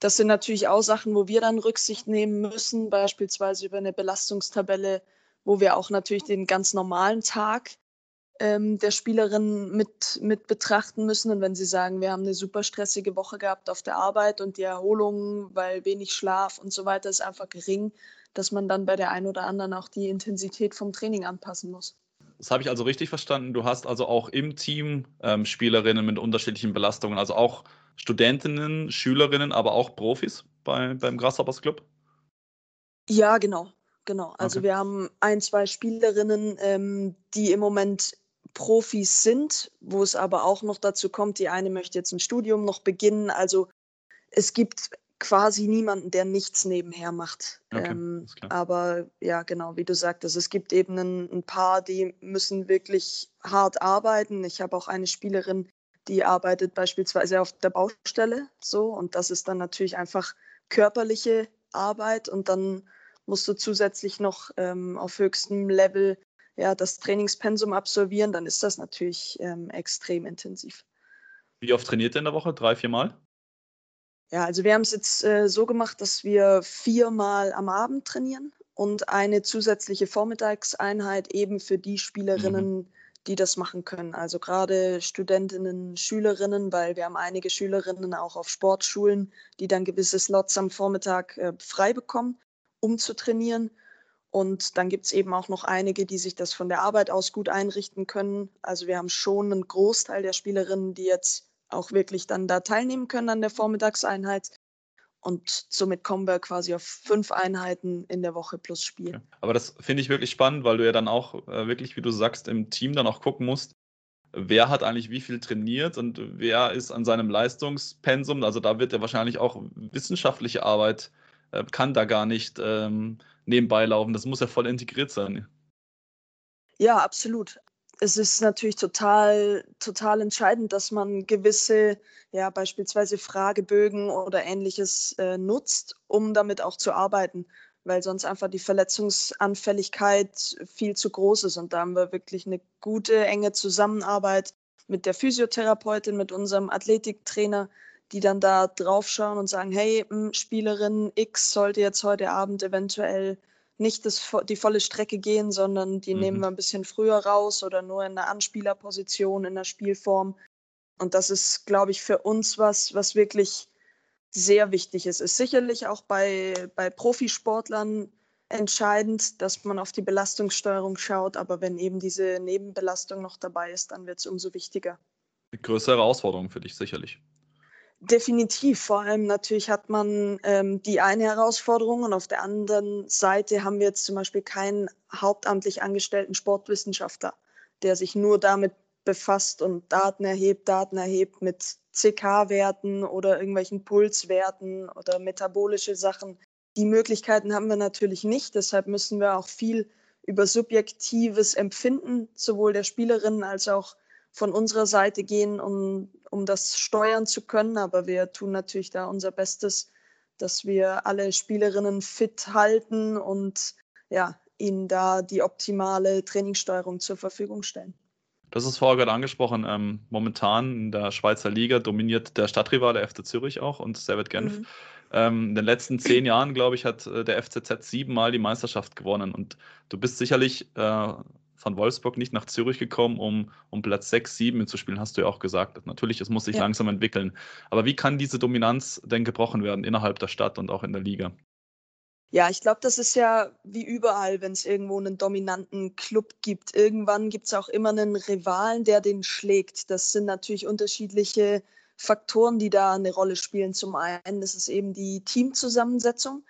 das 0.00 0.16
sind 0.16 0.28
natürlich 0.28 0.68
auch 0.68 0.82
Sachen, 0.82 1.14
wo 1.14 1.28
wir 1.28 1.42
dann 1.42 1.58
Rücksicht 1.58 2.06
nehmen 2.06 2.40
müssen, 2.40 2.88
beispielsweise 2.88 3.66
über 3.66 3.76
eine 3.76 3.92
Belastungstabelle, 3.92 5.02
wo 5.44 5.60
wir 5.60 5.76
auch 5.76 5.90
natürlich 5.90 6.24
den 6.24 6.46
ganz 6.46 6.72
normalen 6.72 7.20
Tag 7.20 7.72
ähm, 8.40 8.78
der 8.78 8.90
Spielerin 8.90 9.70
mit, 9.70 10.18
mit 10.22 10.46
betrachten 10.46 11.06
müssen. 11.06 11.30
Und 11.30 11.40
wenn 11.40 11.54
sie 11.54 11.64
sagen, 11.64 12.00
wir 12.00 12.12
haben 12.12 12.22
eine 12.22 12.34
super 12.34 12.62
stressige 12.62 13.16
Woche 13.16 13.38
gehabt 13.38 13.70
auf 13.70 13.82
der 13.82 13.96
Arbeit 13.96 14.40
und 14.40 14.56
die 14.56 14.62
Erholung, 14.62 15.54
weil 15.54 15.84
wenig 15.84 16.12
Schlaf 16.12 16.58
und 16.58 16.72
so 16.72 16.84
weiter 16.84 17.08
ist 17.08 17.20
einfach 17.20 17.48
gering, 17.48 17.92
dass 18.34 18.52
man 18.52 18.68
dann 18.68 18.86
bei 18.86 18.96
der 18.96 19.10
einen 19.10 19.26
oder 19.26 19.44
anderen 19.44 19.72
auch 19.72 19.88
die 19.88 20.08
Intensität 20.08 20.74
vom 20.74 20.92
Training 20.92 21.24
anpassen 21.24 21.70
muss. 21.70 21.96
das 22.38 22.50
habe 22.50 22.62
ich 22.62 22.68
also 22.68 22.84
richtig 22.84 23.08
verstanden. 23.08 23.54
Du 23.54 23.64
hast 23.64 23.86
also 23.86 24.06
auch 24.06 24.28
im 24.28 24.56
Team 24.56 25.06
ähm, 25.22 25.44
Spielerinnen 25.44 26.04
mit 26.04 26.18
unterschiedlichen 26.18 26.74
Belastungen, 26.74 27.18
also 27.18 27.34
auch 27.34 27.64
Studentinnen, 27.96 28.90
Schülerinnen, 28.90 29.52
aber 29.52 29.72
auch 29.72 29.96
Profis 29.96 30.44
bei, 30.64 30.94
beim 30.94 31.16
Grasshoppers 31.16 31.62
Club? 31.62 31.82
Ja, 33.08 33.38
genau. 33.38 33.72
Genau. 34.04 34.34
Also 34.38 34.60
okay. 34.60 34.68
wir 34.68 34.76
haben 34.76 35.10
ein, 35.20 35.40
zwei 35.40 35.66
Spielerinnen, 35.66 36.56
ähm, 36.60 37.16
die 37.34 37.50
im 37.52 37.60
Moment 37.60 38.16
Profis 38.56 39.22
sind, 39.22 39.70
wo 39.80 40.02
es 40.02 40.16
aber 40.16 40.44
auch 40.44 40.62
noch 40.62 40.78
dazu 40.78 41.10
kommt, 41.10 41.38
die 41.38 41.50
eine 41.50 41.68
möchte 41.68 41.98
jetzt 41.98 42.12
ein 42.12 42.20
Studium 42.20 42.64
noch 42.64 42.80
beginnen. 42.80 43.28
Also 43.28 43.68
es 44.30 44.54
gibt 44.54 44.88
quasi 45.18 45.68
niemanden, 45.68 46.10
der 46.10 46.24
nichts 46.24 46.64
nebenher 46.64 47.12
macht. 47.12 47.60
Okay, 47.70 47.90
ähm, 47.90 48.26
aber 48.48 49.10
ja, 49.20 49.42
genau, 49.42 49.76
wie 49.76 49.84
du 49.84 49.94
sagtest, 49.94 50.36
es 50.36 50.48
gibt 50.48 50.72
eben 50.72 50.96
ein, 50.98 51.30
ein, 51.30 51.42
paar, 51.42 51.82
die 51.82 52.14
müssen 52.20 52.66
wirklich 52.66 53.30
hart 53.44 53.82
arbeiten. 53.82 54.42
Ich 54.42 54.62
habe 54.62 54.74
auch 54.74 54.88
eine 54.88 55.06
Spielerin, 55.06 55.68
die 56.08 56.24
arbeitet 56.24 56.72
beispielsweise 56.72 57.42
auf 57.42 57.52
der 57.52 57.70
Baustelle 57.70 58.48
so 58.58 58.86
und 58.86 59.16
das 59.16 59.30
ist 59.30 59.48
dann 59.48 59.58
natürlich 59.58 59.98
einfach 59.98 60.34
körperliche 60.70 61.46
Arbeit 61.72 62.30
und 62.30 62.48
dann 62.48 62.88
musst 63.26 63.46
du 63.48 63.52
zusätzlich 63.52 64.18
noch 64.18 64.50
ähm, 64.56 64.96
auf 64.96 65.18
höchstem 65.18 65.68
Level 65.68 66.16
ja, 66.56 66.74
das 66.74 66.98
Trainingspensum 66.98 67.72
absolvieren, 67.72 68.32
dann 68.32 68.46
ist 68.46 68.62
das 68.62 68.78
natürlich 68.78 69.36
ähm, 69.40 69.70
extrem 69.70 70.26
intensiv. 70.26 70.84
Wie 71.60 71.72
oft 71.72 71.86
trainiert 71.86 72.14
ihr 72.14 72.20
in 72.20 72.24
der 72.24 72.34
Woche? 72.34 72.52
Drei, 72.52 72.76
vier 72.76 72.88
Mal? 72.88 73.16
Ja, 74.30 74.44
also 74.44 74.64
wir 74.64 74.74
haben 74.74 74.82
es 74.82 74.90
jetzt 74.90 75.22
äh, 75.24 75.48
so 75.48 75.66
gemacht, 75.66 76.00
dass 76.00 76.24
wir 76.24 76.60
viermal 76.62 77.52
am 77.52 77.68
Abend 77.68 78.04
trainieren 78.04 78.52
und 78.74 79.08
eine 79.08 79.42
zusätzliche 79.42 80.06
Vormittagseinheit 80.06 81.32
eben 81.32 81.60
für 81.60 81.78
die 81.78 81.96
Spielerinnen, 81.96 82.78
mhm. 82.78 82.86
die 83.26 83.36
das 83.36 83.56
machen 83.56 83.84
können. 83.84 84.14
Also 84.14 84.38
gerade 84.38 85.00
Studentinnen, 85.00 85.96
Schülerinnen, 85.96 86.72
weil 86.72 86.96
wir 86.96 87.04
haben 87.04 87.16
einige 87.16 87.50
Schülerinnen 87.50 88.14
auch 88.14 88.36
auf 88.36 88.48
Sportschulen, 88.48 89.32
die 89.60 89.68
dann 89.68 89.84
gewisse 89.84 90.18
Slots 90.18 90.58
am 90.58 90.70
Vormittag 90.70 91.36
äh, 91.38 91.52
frei 91.58 91.92
bekommen, 91.92 92.38
um 92.80 92.98
zu 92.98 93.14
trainieren. 93.14 93.70
Und 94.36 94.76
dann 94.76 94.90
gibt 94.90 95.06
es 95.06 95.12
eben 95.12 95.32
auch 95.32 95.48
noch 95.48 95.64
einige, 95.64 96.04
die 96.04 96.18
sich 96.18 96.34
das 96.34 96.52
von 96.52 96.68
der 96.68 96.82
Arbeit 96.82 97.10
aus 97.10 97.32
gut 97.32 97.48
einrichten 97.48 98.06
können. 98.06 98.50
Also 98.60 98.86
wir 98.86 98.98
haben 98.98 99.08
schon 99.08 99.50
einen 99.50 99.66
Großteil 99.66 100.22
der 100.22 100.34
Spielerinnen, 100.34 100.92
die 100.92 101.06
jetzt 101.06 101.48
auch 101.70 101.90
wirklich 101.90 102.26
dann 102.26 102.46
da 102.46 102.60
teilnehmen 102.60 103.08
können 103.08 103.30
an 103.30 103.40
der 103.40 103.48
Vormittagseinheit. 103.48 104.50
Und 105.20 105.64
somit 105.70 106.04
kommen 106.04 106.26
wir 106.26 106.38
quasi 106.38 106.74
auf 106.74 106.82
fünf 106.82 107.32
Einheiten 107.32 108.04
in 108.08 108.20
der 108.20 108.34
Woche 108.34 108.58
plus 108.58 108.82
Spiel. 108.82 109.22
Aber 109.40 109.54
das 109.54 109.74
finde 109.80 110.02
ich 110.02 110.10
wirklich 110.10 110.32
spannend, 110.32 110.64
weil 110.64 110.76
du 110.76 110.84
ja 110.84 110.92
dann 110.92 111.08
auch 111.08 111.48
äh, 111.48 111.66
wirklich, 111.66 111.96
wie 111.96 112.02
du 112.02 112.10
sagst, 112.10 112.46
im 112.46 112.68
Team 112.68 112.92
dann 112.92 113.06
auch 113.06 113.22
gucken 113.22 113.46
musst, 113.46 113.74
wer 114.34 114.68
hat 114.68 114.82
eigentlich 114.82 115.08
wie 115.08 115.22
viel 115.22 115.40
trainiert 115.40 115.96
und 115.96 116.20
wer 116.38 116.72
ist 116.72 116.90
an 116.90 117.06
seinem 117.06 117.30
Leistungspensum. 117.30 118.44
Also 118.44 118.60
da 118.60 118.78
wird 118.78 118.92
ja 118.92 119.00
wahrscheinlich 119.00 119.38
auch 119.38 119.62
wissenschaftliche 119.76 120.62
Arbeit, 120.62 121.10
äh, 121.10 121.25
kann 121.70 121.94
da 121.94 122.04
gar 122.04 122.26
nicht 122.26 122.58
ähm, 122.60 123.18
nebenbei 123.44 123.86
laufen. 123.86 124.12
Das 124.12 124.26
muss 124.26 124.40
ja 124.40 124.46
voll 124.46 124.66
integriert 124.66 125.10
sein. 125.10 125.46
Ja, 126.78 126.98
absolut 126.98 127.58
es 128.00 128.16
ist 128.16 128.40
natürlich 128.42 128.76
total, 128.76 129.64
total 129.78 130.20
entscheidend, 130.20 130.72
dass 130.72 130.90
man 130.90 131.26
gewisse, 131.26 131.98
ja, 132.32 132.50
beispielsweise 132.50 133.18
Fragebögen 133.18 134.10
oder 134.10 134.44
ähnliches 134.44 135.14
äh, 135.18 135.38
nutzt, 135.38 135.96
um 136.06 136.34
damit 136.34 136.60
auch 136.60 136.76
zu 136.76 136.92
arbeiten, 136.92 137.46
weil 137.84 138.02
sonst 138.02 138.24
einfach 138.24 138.48
die 138.48 138.58
Verletzungsanfälligkeit 138.58 140.56
viel 140.66 140.94
zu 140.94 141.10
groß 141.10 141.44
ist. 141.44 141.56
Und 141.56 141.72
da 141.72 141.80
haben 141.80 141.94
wir 141.94 142.12
wirklich 142.12 142.46
eine 142.46 142.60
gute, 142.80 143.24
enge 143.24 143.52
Zusammenarbeit 143.52 144.54
mit 144.88 145.06
der 145.06 145.14
Physiotherapeutin, 145.14 146.16
mit 146.16 146.32
unserem 146.32 146.68
Athletiktrainer, 146.68 147.70
die 148.12 148.20
dann 148.20 148.40
da 148.40 148.66
draufschauen 148.66 149.38
und 149.38 149.48
sagen, 149.48 149.72
hey, 149.72 150.04
hm, 150.08 150.32
Spielerin 150.32 151.12
X 151.14 151.50
sollte 151.50 151.80
jetzt 151.80 152.04
heute 152.04 152.30
Abend 152.30 152.62
eventuell 152.62 153.38
nicht 153.78 154.06
das, 154.06 154.34
die 154.48 154.56
volle 154.56 154.80
Strecke 154.80 155.18
gehen, 155.18 155.52
sondern 155.52 156.00
die 156.00 156.14
mhm. 156.14 156.20
nehmen 156.20 156.40
wir 156.40 156.46
ein 156.46 156.56
bisschen 156.56 156.84
früher 156.84 157.18
raus 157.18 157.62
oder 157.62 157.82
nur 157.82 158.04
in 158.04 158.12
einer 158.12 158.28
Anspielerposition, 158.28 159.44
in 159.44 159.54
der 159.54 159.64
Spielform. 159.64 160.36
Und 160.98 161.14
das 161.14 161.30
ist, 161.30 161.66
glaube 161.66 161.90
ich, 161.90 162.02
für 162.02 162.18
uns 162.18 162.56
was, 162.58 162.94
was 162.94 163.14
wirklich 163.14 163.68
sehr 164.30 164.70
wichtig 164.70 165.06
ist. 165.06 165.20
Ist 165.20 165.36
sicherlich 165.36 165.86
auch 165.86 166.02
bei, 166.02 166.70
bei 166.74 166.90
Profisportlern 166.90 168.10
entscheidend, 168.48 169.42
dass 169.42 169.64
man 169.64 169.78
auf 169.78 169.92
die 169.92 170.02
Belastungssteuerung 170.02 170.96
schaut, 170.96 171.36
aber 171.36 171.60
wenn 171.60 171.78
eben 171.78 171.98
diese 171.98 172.38
Nebenbelastung 172.40 173.20
noch 173.20 173.36
dabei 173.36 173.72
ist, 173.72 173.90
dann 173.90 174.06
wird 174.06 174.20
es 174.20 174.26
umso 174.26 174.54
wichtiger. 174.54 174.98
Die 175.52 175.60
größere 175.60 175.96
Herausforderung 175.96 176.50
für 176.50 176.60
dich 176.60 176.76
sicherlich. 176.76 177.20
Definitiv. 178.00 178.80
Vor 178.80 179.00
allem 179.00 179.26
natürlich 179.26 179.70
hat 179.70 179.88
man 179.88 180.38
ähm, 180.44 180.82
die 180.82 181.00
eine 181.00 181.24
Herausforderung 181.24 182.02
und 182.02 182.12
auf 182.12 182.28
der 182.28 182.42
anderen 182.42 183.08
Seite 183.08 183.64
haben 183.64 183.78
wir 183.78 183.86
jetzt 183.86 184.04
zum 184.04 184.14
Beispiel 184.14 184.42
keinen 184.42 184.88
hauptamtlich 185.14 185.82
angestellten 185.82 186.34
Sportwissenschaftler, 186.34 187.34
der 187.82 187.96
sich 187.96 188.14
nur 188.14 188.38
damit 188.38 188.72
befasst 189.04 189.62
und 189.62 189.90
Daten 189.90 190.24
erhebt, 190.24 190.68
Daten 190.68 190.98
erhebt 190.98 191.40
mit 191.40 191.76
CK-Werten 191.92 193.02
oder 193.02 193.38
irgendwelchen 193.38 193.84
Pulswerten 193.84 194.90
oder 194.90 195.18
metabolische 195.18 195.96
Sachen. 195.96 196.38
Die 196.76 196.84
Möglichkeiten 196.84 197.54
haben 197.54 197.68
wir 197.68 197.76
natürlich 197.76 198.24
nicht. 198.24 198.54
Deshalb 198.54 198.88
müssen 198.88 199.20
wir 199.20 199.38
auch 199.38 199.48
viel 199.48 199.88
über 200.26 200.46
subjektives 200.46 201.54
Empfinden 201.54 202.28
sowohl 202.34 202.74
der 202.74 202.82
Spielerinnen 202.82 203.42
als 203.42 203.68
auch 203.68 203.96
von 204.36 204.52
unserer 204.52 204.84
Seite 204.84 205.24
gehen, 205.24 205.60
um, 205.60 206.10
um 206.30 206.44
das 206.44 206.78
steuern 206.78 207.24
zu 207.24 207.46
können. 207.46 207.78
Aber 207.78 208.06
wir 208.06 208.32
tun 208.32 208.50
natürlich 208.50 208.90
da 208.90 209.06
unser 209.06 209.32
Bestes, 209.32 209.90
dass 210.36 210.66
wir 210.66 211.06
alle 211.06 211.32
Spielerinnen 211.32 212.02
fit 212.02 212.48
halten 212.52 213.16
und 213.16 213.74
ja, 214.10 214.38
ihnen 214.58 214.88
da 214.88 215.22
die 215.22 215.42
optimale 215.42 216.22
Trainingssteuerung 216.22 217.00
zur 217.00 217.16
Verfügung 217.16 217.62
stellen. 217.62 217.94
Das 218.50 218.66
ist 218.66 218.76
vorher 218.76 218.98
gerade 218.98 219.12
angesprochen. 219.12 219.64
Ähm, 219.66 220.00
momentan 220.10 220.70
in 220.76 220.92
der 220.92 221.12
Schweizer 221.12 221.48
Liga 221.48 221.78
dominiert 221.78 222.36
der 222.36 222.46
Stadtrivale 222.46 223.08
FC 223.08 223.24
Zürich 223.24 223.60
auch 223.60 223.80
und 223.80 223.96
Servet 223.96 224.28
Genf. 224.28 224.58
Mhm. 224.58 224.66
Ähm, 225.12 225.48
in 225.48 225.54
den 225.54 225.64
letzten 225.64 225.98
zehn 225.98 226.26
Jahren, 226.26 226.52
glaube 226.52 226.74
ich, 226.74 226.84
hat 226.84 227.06
äh, 227.06 227.24
der 227.24 227.42
FCZ 227.42 227.88
siebenmal 227.88 228.32
die 228.32 228.38
Meisterschaft 228.38 228.96
gewonnen. 228.96 229.34
Und 229.34 229.56
du 229.88 229.96
bist 229.96 230.18
sicherlich 230.18 230.68
äh, 230.76 231.12
von 231.56 231.76
Wolfsburg 231.76 232.16
nicht 232.16 232.32
nach 232.32 232.44
Zürich 232.46 232.78
gekommen, 232.78 233.18
um, 233.18 233.50
um 233.70 233.82
Platz 233.82 234.10
6, 234.10 234.36
7 234.36 234.58
mitzuspielen, 234.58 235.00
hast 235.00 235.16
du 235.16 235.22
ja 235.22 235.26
auch 235.26 235.38
gesagt. 235.38 235.84
Natürlich, 235.86 236.20
es 236.20 236.28
muss 236.28 236.44
sich 236.44 236.56
ja. 236.56 236.62
langsam 236.62 236.88
entwickeln. 236.88 237.36
Aber 237.70 237.84
wie 237.84 237.96
kann 237.96 238.18
diese 238.18 238.38
Dominanz 238.38 239.00
denn 239.04 239.24
gebrochen 239.24 239.62
werden 239.62 239.84
innerhalb 239.84 240.18
der 240.18 240.28
Stadt 240.28 240.58
und 240.58 240.70
auch 240.70 240.82
in 240.82 240.92
der 240.92 241.02
Liga? 241.02 241.32
Ja, 242.30 242.50
ich 242.50 242.60
glaube, 242.60 242.80
das 242.82 242.98
ist 242.98 243.14
ja 243.14 243.50
wie 243.62 243.84
überall, 243.84 244.40
wenn 244.40 244.52
es 244.52 244.64
irgendwo 244.64 244.98
einen 244.98 245.16
dominanten 245.16 245.94
Club 245.96 246.34
gibt. 246.42 246.74
Irgendwann 246.74 247.30
gibt 247.30 247.46
es 247.46 247.54
auch 247.54 247.68
immer 247.68 247.90
einen 247.90 248.16
Rivalen, 248.16 248.84
der 248.84 249.00
den 249.00 249.22
schlägt. 249.22 249.90
Das 249.90 250.12
sind 250.12 250.24
natürlich 250.24 250.66
unterschiedliche 250.66 251.62
Faktoren, 251.96 252.58
die 252.58 252.68
da 252.68 252.94
eine 252.94 253.14
Rolle 253.14 253.36
spielen. 253.36 253.74
Zum 253.74 253.94
einen 253.94 254.42
ist 254.42 254.54
es 254.54 254.68
eben 254.68 254.92
die 254.92 255.24
Teamzusammensetzung. 255.24 256.44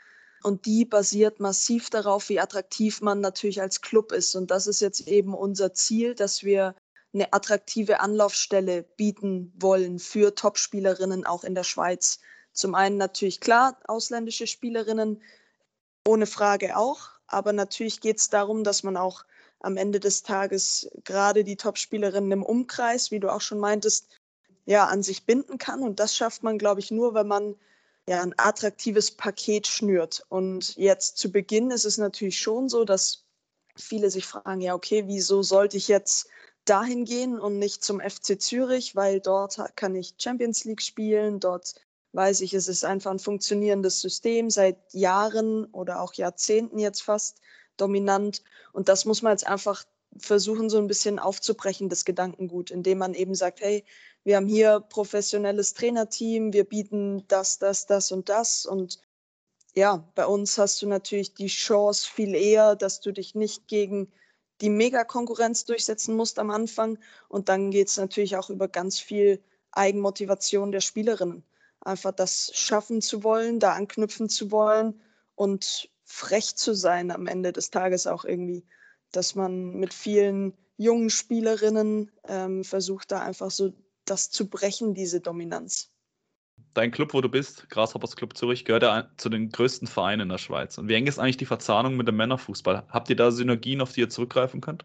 Und 0.47 0.65
die 0.65 0.85
basiert 0.85 1.41
massiv 1.41 1.91
darauf, 1.91 2.29
wie 2.29 2.39
attraktiv 2.39 3.01
man 3.01 3.21
natürlich 3.21 3.61
als 3.61 3.81
Club 3.81 4.13
ist. 4.13 4.37
Und 4.37 4.53
das 4.53 4.69
ist 4.69 4.81
jetzt 4.81 5.09
eben 5.09 5.35
unser 5.35 5.75
Ziel, 5.75 6.15
dass 6.15 6.45
wir 6.45 6.77
eine 7.13 7.33
attraktive 7.33 7.99
Anlaufstelle 7.99 8.85
bieten 8.85 9.53
wollen 9.59 9.99
für 9.99 10.37
Topspielerinnen 10.37 11.27
auch 11.27 11.43
in 11.43 11.57
der 11.57 11.65
Schweiz. 11.65 12.21
Zum 12.53 12.77
einen 12.77 12.97
natürlich 12.97 13.41
klar, 13.41 13.77
ausländische 13.89 14.47
Spielerinnen, 14.47 15.21
ohne 16.07 16.27
Frage 16.27 16.77
auch. 16.77 17.09
Aber 17.27 17.53
natürlich 17.53 18.01
geht 18.01 18.19
es 18.19 18.31
darum, 18.31 18.63
dass 18.63 18.85
man 18.85 18.97
auch 18.97 19.25
am 19.59 19.77
Ende 19.77 19.99
des 19.99 20.23
Tages 20.23 20.89
gerade 21.03 21.43
die 21.43 21.57
Topspielerinnen 21.57 22.31
im 22.31 22.45
Umkreis, 22.45 23.11
wie 23.11 23.19
du 23.19 23.33
auch 23.33 23.41
schon 23.41 23.59
meintest, 23.59 24.17
ja, 24.65 24.87
an 24.87 25.03
sich 25.03 25.27
binden 25.27 25.59
kann. 25.59 25.83
Und 25.83 25.99
das 25.99 26.15
schafft 26.15 26.45
man, 26.45 26.57
glaube 26.57 26.79
ich, 26.79 26.93
nur, 26.93 27.15
wenn 27.15 27.27
man 27.27 27.57
ja, 28.09 28.23
ein 28.23 28.35
attraktives 28.37 29.11
Paket 29.11 29.67
schnürt. 29.67 30.25
Und 30.29 30.77
jetzt 30.77 31.19
zu 31.19 31.33
Beginn 31.33 31.71
ist 31.71 31.85
es 31.85 31.99
natürlich 31.99 32.39
schon 32.39 32.69
so, 32.69 32.85
dass 32.85 33.25
viele 33.77 34.11
sich 34.11 34.27
fragen, 34.27 34.61
ja, 34.61 34.75
okay, 34.75 35.05
wieso 35.07 35.43
sollte 35.43 35.77
ich 35.77 35.89
jetzt 35.89 36.29
dahin 36.65 37.05
gehen 37.05 37.39
und 37.39 37.59
nicht 37.59 37.85
zum 37.85 38.01
FC 38.01 38.41
Zürich, 38.41 38.97
weil 38.97 39.21
dort 39.21 39.59
kann 39.77 39.95
ich 39.95 40.15
Champions 40.19 40.65
League 40.65 40.83
spielen, 40.83 41.41
dort 41.41 41.75
weiß 42.13 42.41
ich, 42.41 42.55
es 42.55 42.67
ist 42.69 42.85
einfach 42.85 43.11
ein 43.11 43.19
funktionierendes 43.19 44.01
System, 44.01 44.51
seit 44.51 44.79
Jahren 44.93 45.67
oder 45.67 46.01
auch 46.01 46.15
Jahrzehnten 46.15 46.79
jetzt 46.79 47.03
fast 47.03 47.41
dominant. 47.77 48.43
Und 48.73 48.89
das 48.89 49.05
muss 49.05 49.23
man 49.23 49.33
jetzt 49.33 49.47
einfach 49.47 49.85
versuchen, 50.17 50.71
so 50.71 50.79
ein 50.79 50.87
bisschen 50.87 51.19
aufzubrechen, 51.19 51.89
das 51.89 52.05
Gedankengut, 52.05 52.71
indem 52.71 52.99
man 52.99 53.15
eben 53.15 53.35
sagt, 53.35 53.61
hey, 53.61 53.85
wir 54.27 54.35
haben 54.35 54.49
hier 54.49 54.81
professionelles 54.81 55.73
Trainerteam, 55.75 56.53
wir 56.53 56.65
bieten 56.65 57.25
das, 57.29 57.61
das, 57.61 57.87
das 57.87 58.11
und 58.11 58.29
das. 58.29 58.67
Und 58.67 58.99
ja, 59.73 60.05
bei 60.17 60.27
uns 60.27 60.59
hast 60.59 60.83
du 60.83 60.89
natürlich 60.89 61.35
die 61.35 61.47
Chance 61.47 62.11
viel 62.13 62.35
eher, 62.35 62.75
dass 62.75 63.01
du 63.01 63.13
dich 63.13 63.37
nicht 63.37 63.69
gegen 63.69 64.11
die 64.61 64.69
Mega-Konkurrenz 64.69 65.65
durchsetzen 65.65 66.17
musst 66.17 66.41
am 66.41 66.51
Anfang. 66.51 66.99
Und 67.29 67.49
dann 67.49 67.71
geht 67.71 67.87
es 67.87 67.99
natürlich 67.99 68.37
auch 68.37 68.51
über 68.51 68.67
ganz 68.67 68.99
viel 68.99 69.41
Eigenmotivation 69.71 70.73
der 70.73 70.81
Spielerinnen. 70.81 71.45
Einfach 71.83 72.11
das 72.11 72.51
schaffen 72.53 73.03
zu 73.03 73.23
wollen, 73.23 73.61
da 73.61 73.75
anknüpfen 73.75 74.29
zu 74.29 74.51
wollen 74.51 75.01
und 75.37 75.89
frech 76.03 76.57
zu 76.57 76.75
sein 76.75 77.13
am 77.13 77.29
Ende 77.29 77.53
des 77.53 77.71
Tages 77.71 78.09
auch 78.09 78.25
irgendwie. 78.25 78.65
Dass 79.13 79.37
man 79.37 79.75
mit 79.75 79.95
vielen 79.95 80.53
jungen 80.79 81.11
Spielerinnen 81.11 82.11
ähm, 82.27 82.65
versucht, 82.65 83.13
da 83.13 83.21
einfach 83.21 83.53
so 83.53 83.73
das 84.11 84.31
zu 84.31 84.49
brechen, 84.49 84.95
diese 84.95 85.21
Dominanz. 85.21 85.93
Dein 86.75 86.91
Club, 86.91 87.15
wo 87.15 87.21
du 87.21 87.29
bist, 87.29 87.69
Grasshoppers 87.71 88.17
Club 88.17 88.37
Zürich, 88.37 88.65
gehört 88.65 88.83
ja 88.83 89.11
zu 89.17 89.29
den 89.29 89.51
größten 89.51 89.89
Vereinen 89.89 90.23
in 90.23 90.29
der 90.29 90.39
Schweiz. 90.39 90.79
Und 90.79 90.89
wie 90.89 90.95
eng 90.95 91.07
ist 91.07 91.19
eigentlich 91.19 91.37
die 91.37 91.47
Verzahnung 91.47 91.97
mit 91.97 92.09
dem 92.09 92.17
Männerfußball? 92.17 92.87
Habt 92.89 93.11
ihr 93.11 93.17
da 93.17 93.31
Synergien, 93.31 93.81
auf 93.81 93.93
die 93.93 94.01
ihr 94.01 94.11
zurückgreifen 94.11 94.61
könnt? 94.61 94.85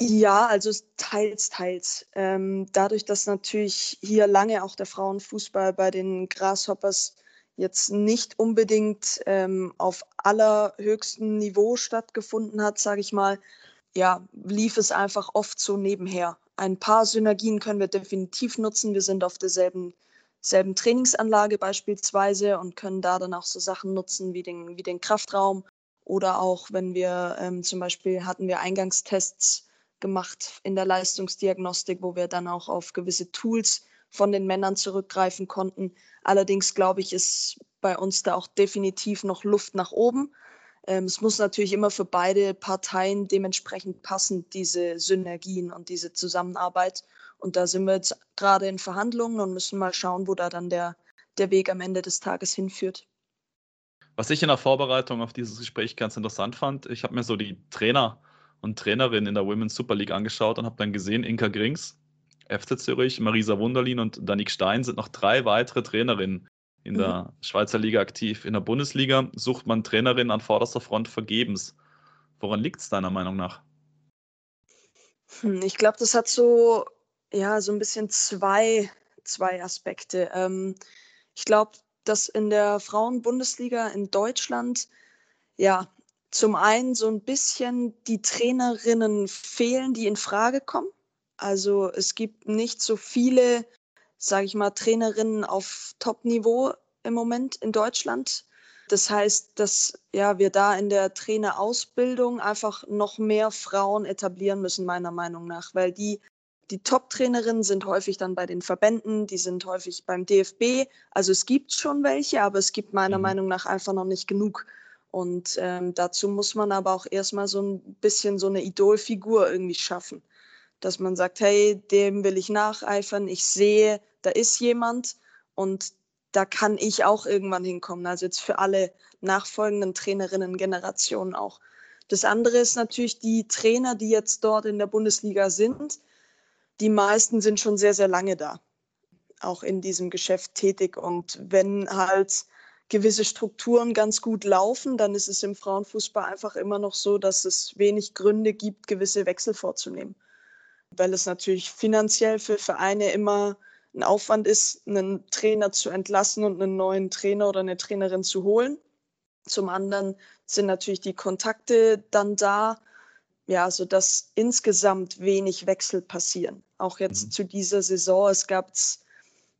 Ja, 0.00 0.46
also 0.46 0.70
teils, 0.96 1.50
teils. 1.50 2.06
Ähm, 2.14 2.66
dadurch, 2.72 3.04
dass 3.04 3.26
natürlich 3.26 3.98
hier 4.00 4.26
lange 4.26 4.64
auch 4.64 4.74
der 4.74 4.86
Frauenfußball 4.86 5.74
bei 5.74 5.90
den 5.90 6.30
Grasshoppers 6.30 7.16
jetzt 7.56 7.90
nicht 7.90 8.38
unbedingt 8.38 9.20
ähm, 9.26 9.74
auf 9.76 10.02
allerhöchstem 10.16 11.36
Niveau 11.36 11.76
stattgefunden 11.76 12.62
hat, 12.62 12.78
sage 12.78 13.02
ich 13.02 13.12
mal, 13.12 13.38
ja, 13.94 14.26
lief 14.32 14.78
es 14.78 14.92
einfach 14.92 15.30
oft 15.34 15.60
so 15.60 15.76
nebenher. 15.76 16.38
Ein 16.60 16.78
paar 16.78 17.06
Synergien 17.06 17.58
können 17.58 17.80
wir 17.80 17.88
definitiv 17.88 18.58
nutzen. 18.58 18.92
Wir 18.92 19.00
sind 19.00 19.24
auf 19.24 19.38
derselben 19.38 19.94
selben 20.42 20.74
Trainingsanlage 20.74 21.56
beispielsweise 21.56 22.58
und 22.58 22.76
können 22.76 23.00
da 23.00 23.18
dann 23.18 23.32
auch 23.32 23.44
so 23.44 23.58
Sachen 23.58 23.94
nutzen 23.94 24.34
wie 24.34 24.42
den, 24.42 24.76
wie 24.76 24.82
den 24.82 25.00
Kraftraum 25.00 25.64
oder 26.04 26.38
auch 26.38 26.68
wenn 26.70 26.92
wir 26.92 27.36
ähm, 27.40 27.62
zum 27.62 27.80
Beispiel 27.80 28.26
hatten 28.26 28.46
wir 28.46 28.60
Eingangstests 28.60 29.68
gemacht 30.00 30.60
in 30.62 30.74
der 30.74 30.84
Leistungsdiagnostik, 30.84 32.02
wo 32.02 32.14
wir 32.14 32.28
dann 32.28 32.46
auch 32.46 32.68
auf 32.68 32.92
gewisse 32.92 33.32
Tools 33.32 33.86
von 34.10 34.30
den 34.30 34.46
Männern 34.46 34.76
zurückgreifen 34.76 35.48
konnten. 35.48 35.94
Allerdings 36.24 36.74
glaube 36.74 37.00
ich, 37.00 37.14
ist 37.14 37.58
bei 37.80 37.96
uns 37.96 38.22
da 38.22 38.34
auch 38.34 38.46
definitiv 38.46 39.24
noch 39.24 39.44
Luft 39.44 39.74
nach 39.74 39.92
oben. 39.92 40.34
Ähm, 40.86 41.04
es 41.04 41.20
muss 41.20 41.38
natürlich 41.38 41.72
immer 41.72 41.90
für 41.90 42.04
beide 42.04 42.54
Parteien 42.54 43.28
dementsprechend 43.28 44.02
passen, 44.02 44.48
diese 44.50 44.98
Synergien 44.98 45.72
und 45.72 45.88
diese 45.88 46.12
Zusammenarbeit. 46.12 47.04
Und 47.38 47.56
da 47.56 47.66
sind 47.66 47.84
wir 47.84 47.94
jetzt 47.94 48.18
gerade 48.36 48.68
in 48.68 48.78
Verhandlungen 48.78 49.40
und 49.40 49.52
müssen 49.52 49.78
mal 49.78 49.94
schauen, 49.94 50.26
wo 50.26 50.34
da 50.34 50.48
dann 50.48 50.70
der, 50.70 50.96
der 51.38 51.50
Weg 51.50 51.70
am 51.70 51.80
Ende 51.80 52.02
des 52.02 52.20
Tages 52.20 52.54
hinführt. 52.54 53.06
Was 54.16 54.30
ich 54.30 54.42
in 54.42 54.48
der 54.48 54.58
Vorbereitung 54.58 55.22
auf 55.22 55.32
dieses 55.32 55.58
Gespräch 55.58 55.96
ganz 55.96 56.16
interessant 56.16 56.56
fand, 56.56 56.86
ich 56.86 57.04
habe 57.04 57.14
mir 57.14 57.22
so 57.22 57.36
die 57.36 57.56
Trainer 57.70 58.20
und 58.60 58.78
Trainerinnen 58.78 59.28
in 59.28 59.34
der 59.34 59.46
Women's 59.46 59.74
Super 59.74 59.94
League 59.94 60.10
angeschaut 60.10 60.58
und 60.58 60.66
habe 60.66 60.76
dann 60.76 60.92
gesehen, 60.92 61.24
Inka 61.24 61.48
Grings, 61.48 61.98
FC 62.48 62.78
Zürich, 62.78 63.20
Marisa 63.20 63.58
Wunderlin 63.58 63.98
und 63.98 64.18
Danik 64.22 64.50
Stein 64.50 64.84
sind 64.84 64.96
noch 64.96 65.08
drei 65.08 65.44
weitere 65.44 65.82
Trainerinnen 65.82 66.48
in 66.84 66.94
der 66.94 67.24
mhm. 67.24 67.32
Schweizer 67.42 67.78
Liga 67.78 68.00
aktiv. 68.00 68.44
In 68.44 68.54
der 68.54 68.60
Bundesliga 68.60 69.30
sucht 69.34 69.66
man 69.66 69.84
Trainerinnen 69.84 70.30
an 70.30 70.40
vorderster 70.40 70.80
Front 70.80 71.08
vergebens. 71.08 71.76
Woran 72.40 72.60
liegt 72.60 72.80
es 72.80 72.88
deiner 72.88 73.10
Meinung 73.10 73.36
nach? 73.36 73.62
Hm, 75.40 75.62
ich 75.62 75.76
glaube, 75.76 75.98
das 75.98 76.14
hat 76.14 76.28
so, 76.28 76.86
ja, 77.32 77.60
so 77.60 77.72
ein 77.72 77.78
bisschen 77.78 78.08
zwei, 78.08 78.90
zwei 79.24 79.62
Aspekte. 79.62 80.30
Ähm, 80.34 80.74
ich 81.34 81.44
glaube, 81.44 81.72
dass 82.04 82.28
in 82.28 82.50
der 82.50 82.80
Frauenbundesliga 82.80 83.88
in 83.88 84.10
Deutschland 84.10 84.88
ja 85.56 85.92
zum 86.30 86.54
einen 86.54 86.94
so 86.94 87.08
ein 87.08 87.20
bisschen 87.20 87.94
die 88.04 88.22
Trainerinnen 88.22 89.28
fehlen, 89.28 89.94
die 89.94 90.06
in 90.06 90.16
Frage 90.16 90.60
kommen. 90.60 90.88
Also 91.36 91.90
es 91.90 92.14
gibt 92.14 92.48
nicht 92.48 92.80
so 92.80 92.96
viele 92.96 93.66
sage 94.20 94.44
ich 94.44 94.54
mal, 94.54 94.70
Trainerinnen 94.70 95.44
auf 95.44 95.94
Top-Niveau 95.98 96.72
im 97.02 97.14
Moment 97.14 97.56
in 97.56 97.72
Deutschland. 97.72 98.44
Das 98.88 99.08
heißt, 99.08 99.52
dass 99.54 99.98
ja, 100.12 100.38
wir 100.38 100.50
da 100.50 100.74
in 100.76 100.90
der 100.90 101.14
Trainerausbildung 101.14 102.38
einfach 102.38 102.86
noch 102.86 103.18
mehr 103.18 103.50
Frauen 103.50 104.04
etablieren 104.04 104.60
müssen, 104.60 104.84
meiner 104.84 105.10
Meinung 105.10 105.46
nach, 105.46 105.74
weil 105.74 105.90
die, 105.90 106.20
die 106.70 106.82
Top-Trainerinnen 106.82 107.62
sind 107.62 107.86
häufig 107.86 108.18
dann 108.18 108.34
bei 108.34 108.44
den 108.44 108.62
Verbänden, 108.62 109.26
die 109.26 109.38
sind 109.38 109.64
häufig 109.64 110.04
beim 110.04 110.26
DFB. 110.26 110.88
Also 111.12 111.32
es 111.32 111.46
gibt 111.46 111.72
schon 111.72 112.02
welche, 112.02 112.42
aber 112.42 112.58
es 112.58 112.72
gibt 112.72 112.92
meiner 112.92 113.16
mhm. 113.16 113.22
Meinung 113.22 113.48
nach 113.48 113.64
einfach 113.64 113.94
noch 113.94 114.04
nicht 114.04 114.28
genug. 114.28 114.66
Und 115.12 115.56
ähm, 115.58 115.94
dazu 115.94 116.28
muss 116.28 116.54
man 116.54 116.72
aber 116.72 116.92
auch 116.92 117.06
erstmal 117.10 117.48
so 117.48 117.62
ein 117.62 117.80
bisschen 118.00 118.38
so 118.38 118.48
eine 118.48 118.62
Idolfigur 118.62 119.50
irgendwie 119.50 119.74
schaffen 119.74 120.22
dass 120.80 120.98
man 120.98 121.14
sagt, 121.14 121.40
hey, 121.40 121.76
dem 121.90 122.24
will 122.24 122.38
ich 122.38 122.48
nacheifern, 122.48 123.28
ich 123.28 123.44
sehe, 123.44 124.00
da 124.22 124.30
ist 124.30 124.58
jemand 124.60 125.16
und 125.54 125.92
da 126.32 126.44
kann 126.44 126.78
ich 126.78 127.04
auch 127.04 127.26
irgendwann 127.26 127.64
hinkommen. 127.64 128.06
Also 128.06 128.26
jetzt 128.26 128.40
für 128.40 128.58
alle 128.58 128.92
nachfolgenden 129.20 129.94
Trainerinnen-Generationen 129.94 131.34
auch. 131.34 131.60
Das 132.08 132.24
andere 132.24 132.58
ist 132.58 132.76
natürlich 132.76 133.18
die 133.18 133.46
Trainer, 133.46 133.94
die 133.94 134.10
jetzt 134.10 134.42
dort 134.42 134.64
in 134.64 134.78
der 134.78 134.86
Bundesliga 134.86 135.50
sind. 135.50 136.00
Die 136.80 136.88
meisten 136.88 137.40
sind 137.40 137.60
schon 137.60 137.76
sehr, 137.76 137.94
sehr 137.94 138.08
lange 138.08 138.36
da, 138.36 138.60
auch 139.40 139.62
in 139.62 139.80
diesem 139.80 140.08
Geschäft 140.08 140.54
tätig. 140.54 140.96
Und 140.96 141.38
wenn 141.42 141.88
halt 141.90 142.46
gewisse 142.88 143.24
Strukturen 143.24 143.92
ganz 143.92 144.22
gut 144.22 144.44
laufen, 144.44 144.96
dann 144.96 145.14
ist 145.14 145.28
es 145.28 145.42
im 145.42 145.54
Frauenfußball 145.54 146.24
einfach 146.24 146.56
immer 146.56 146.78
noch 146.78 146.94
so, 146.94 147.18
dass 147.18 147.44
es 147.44 147.76
wenig 147.76 148.14
Gründe 148.14 148.54
gibt, 148.54 148.86
gewisse 148.86 149.26
Wechsel 149.26 149.54
vorzunehmen 149.54 150.14
weil 151.00 151.14
es 151.14 151.24
natürlich 151.24 151.70
finanziell 151.70 152.38
für 152.38 152.58
Vereine 152.58 153.10
immer 153.10 153.56
ein 153.94 154.02
Aufwand 154.02 154.46
ist, 154.46 154.86
einen 154.86 155.26
Trainer 155.30 155.72
zu 155.72 155.88
entlassen 155.88 156.44
und 156.44 156.60
einen 156.62 156.76
neuen 156.76 157.10
Trainer 157.10 157.48
oder 157.48 157.60
eine 157.60 157.78
Trainerin 157.78 158.22
zu 158.22 158.44
holen. 158.44 158.76
Zum 159.46 159.70
anderen 159.70 160.14
sind 160.44 160.66
natürlich 160.66 161.00
die 161.00 161.14
Kontakte 161.14 162.04
dann 162.10 162.36
da, 162.36 162.78
ja, 163.46 163.70
sodass 163.70 164.30
insgesamt 164.34 165.18
wenig 165.20 165.66
Wechsel 165.66 166.02
passieren. 166.02 166.62
Auch 166.76 167.00
jetzt 167.00 167.24
mhm. 167.24 167.30
zu 167.30 167.44
dieser 167.46 167.82
Saison, 167.82 168.28
es 168.28 168.46
gab 168.46 168.70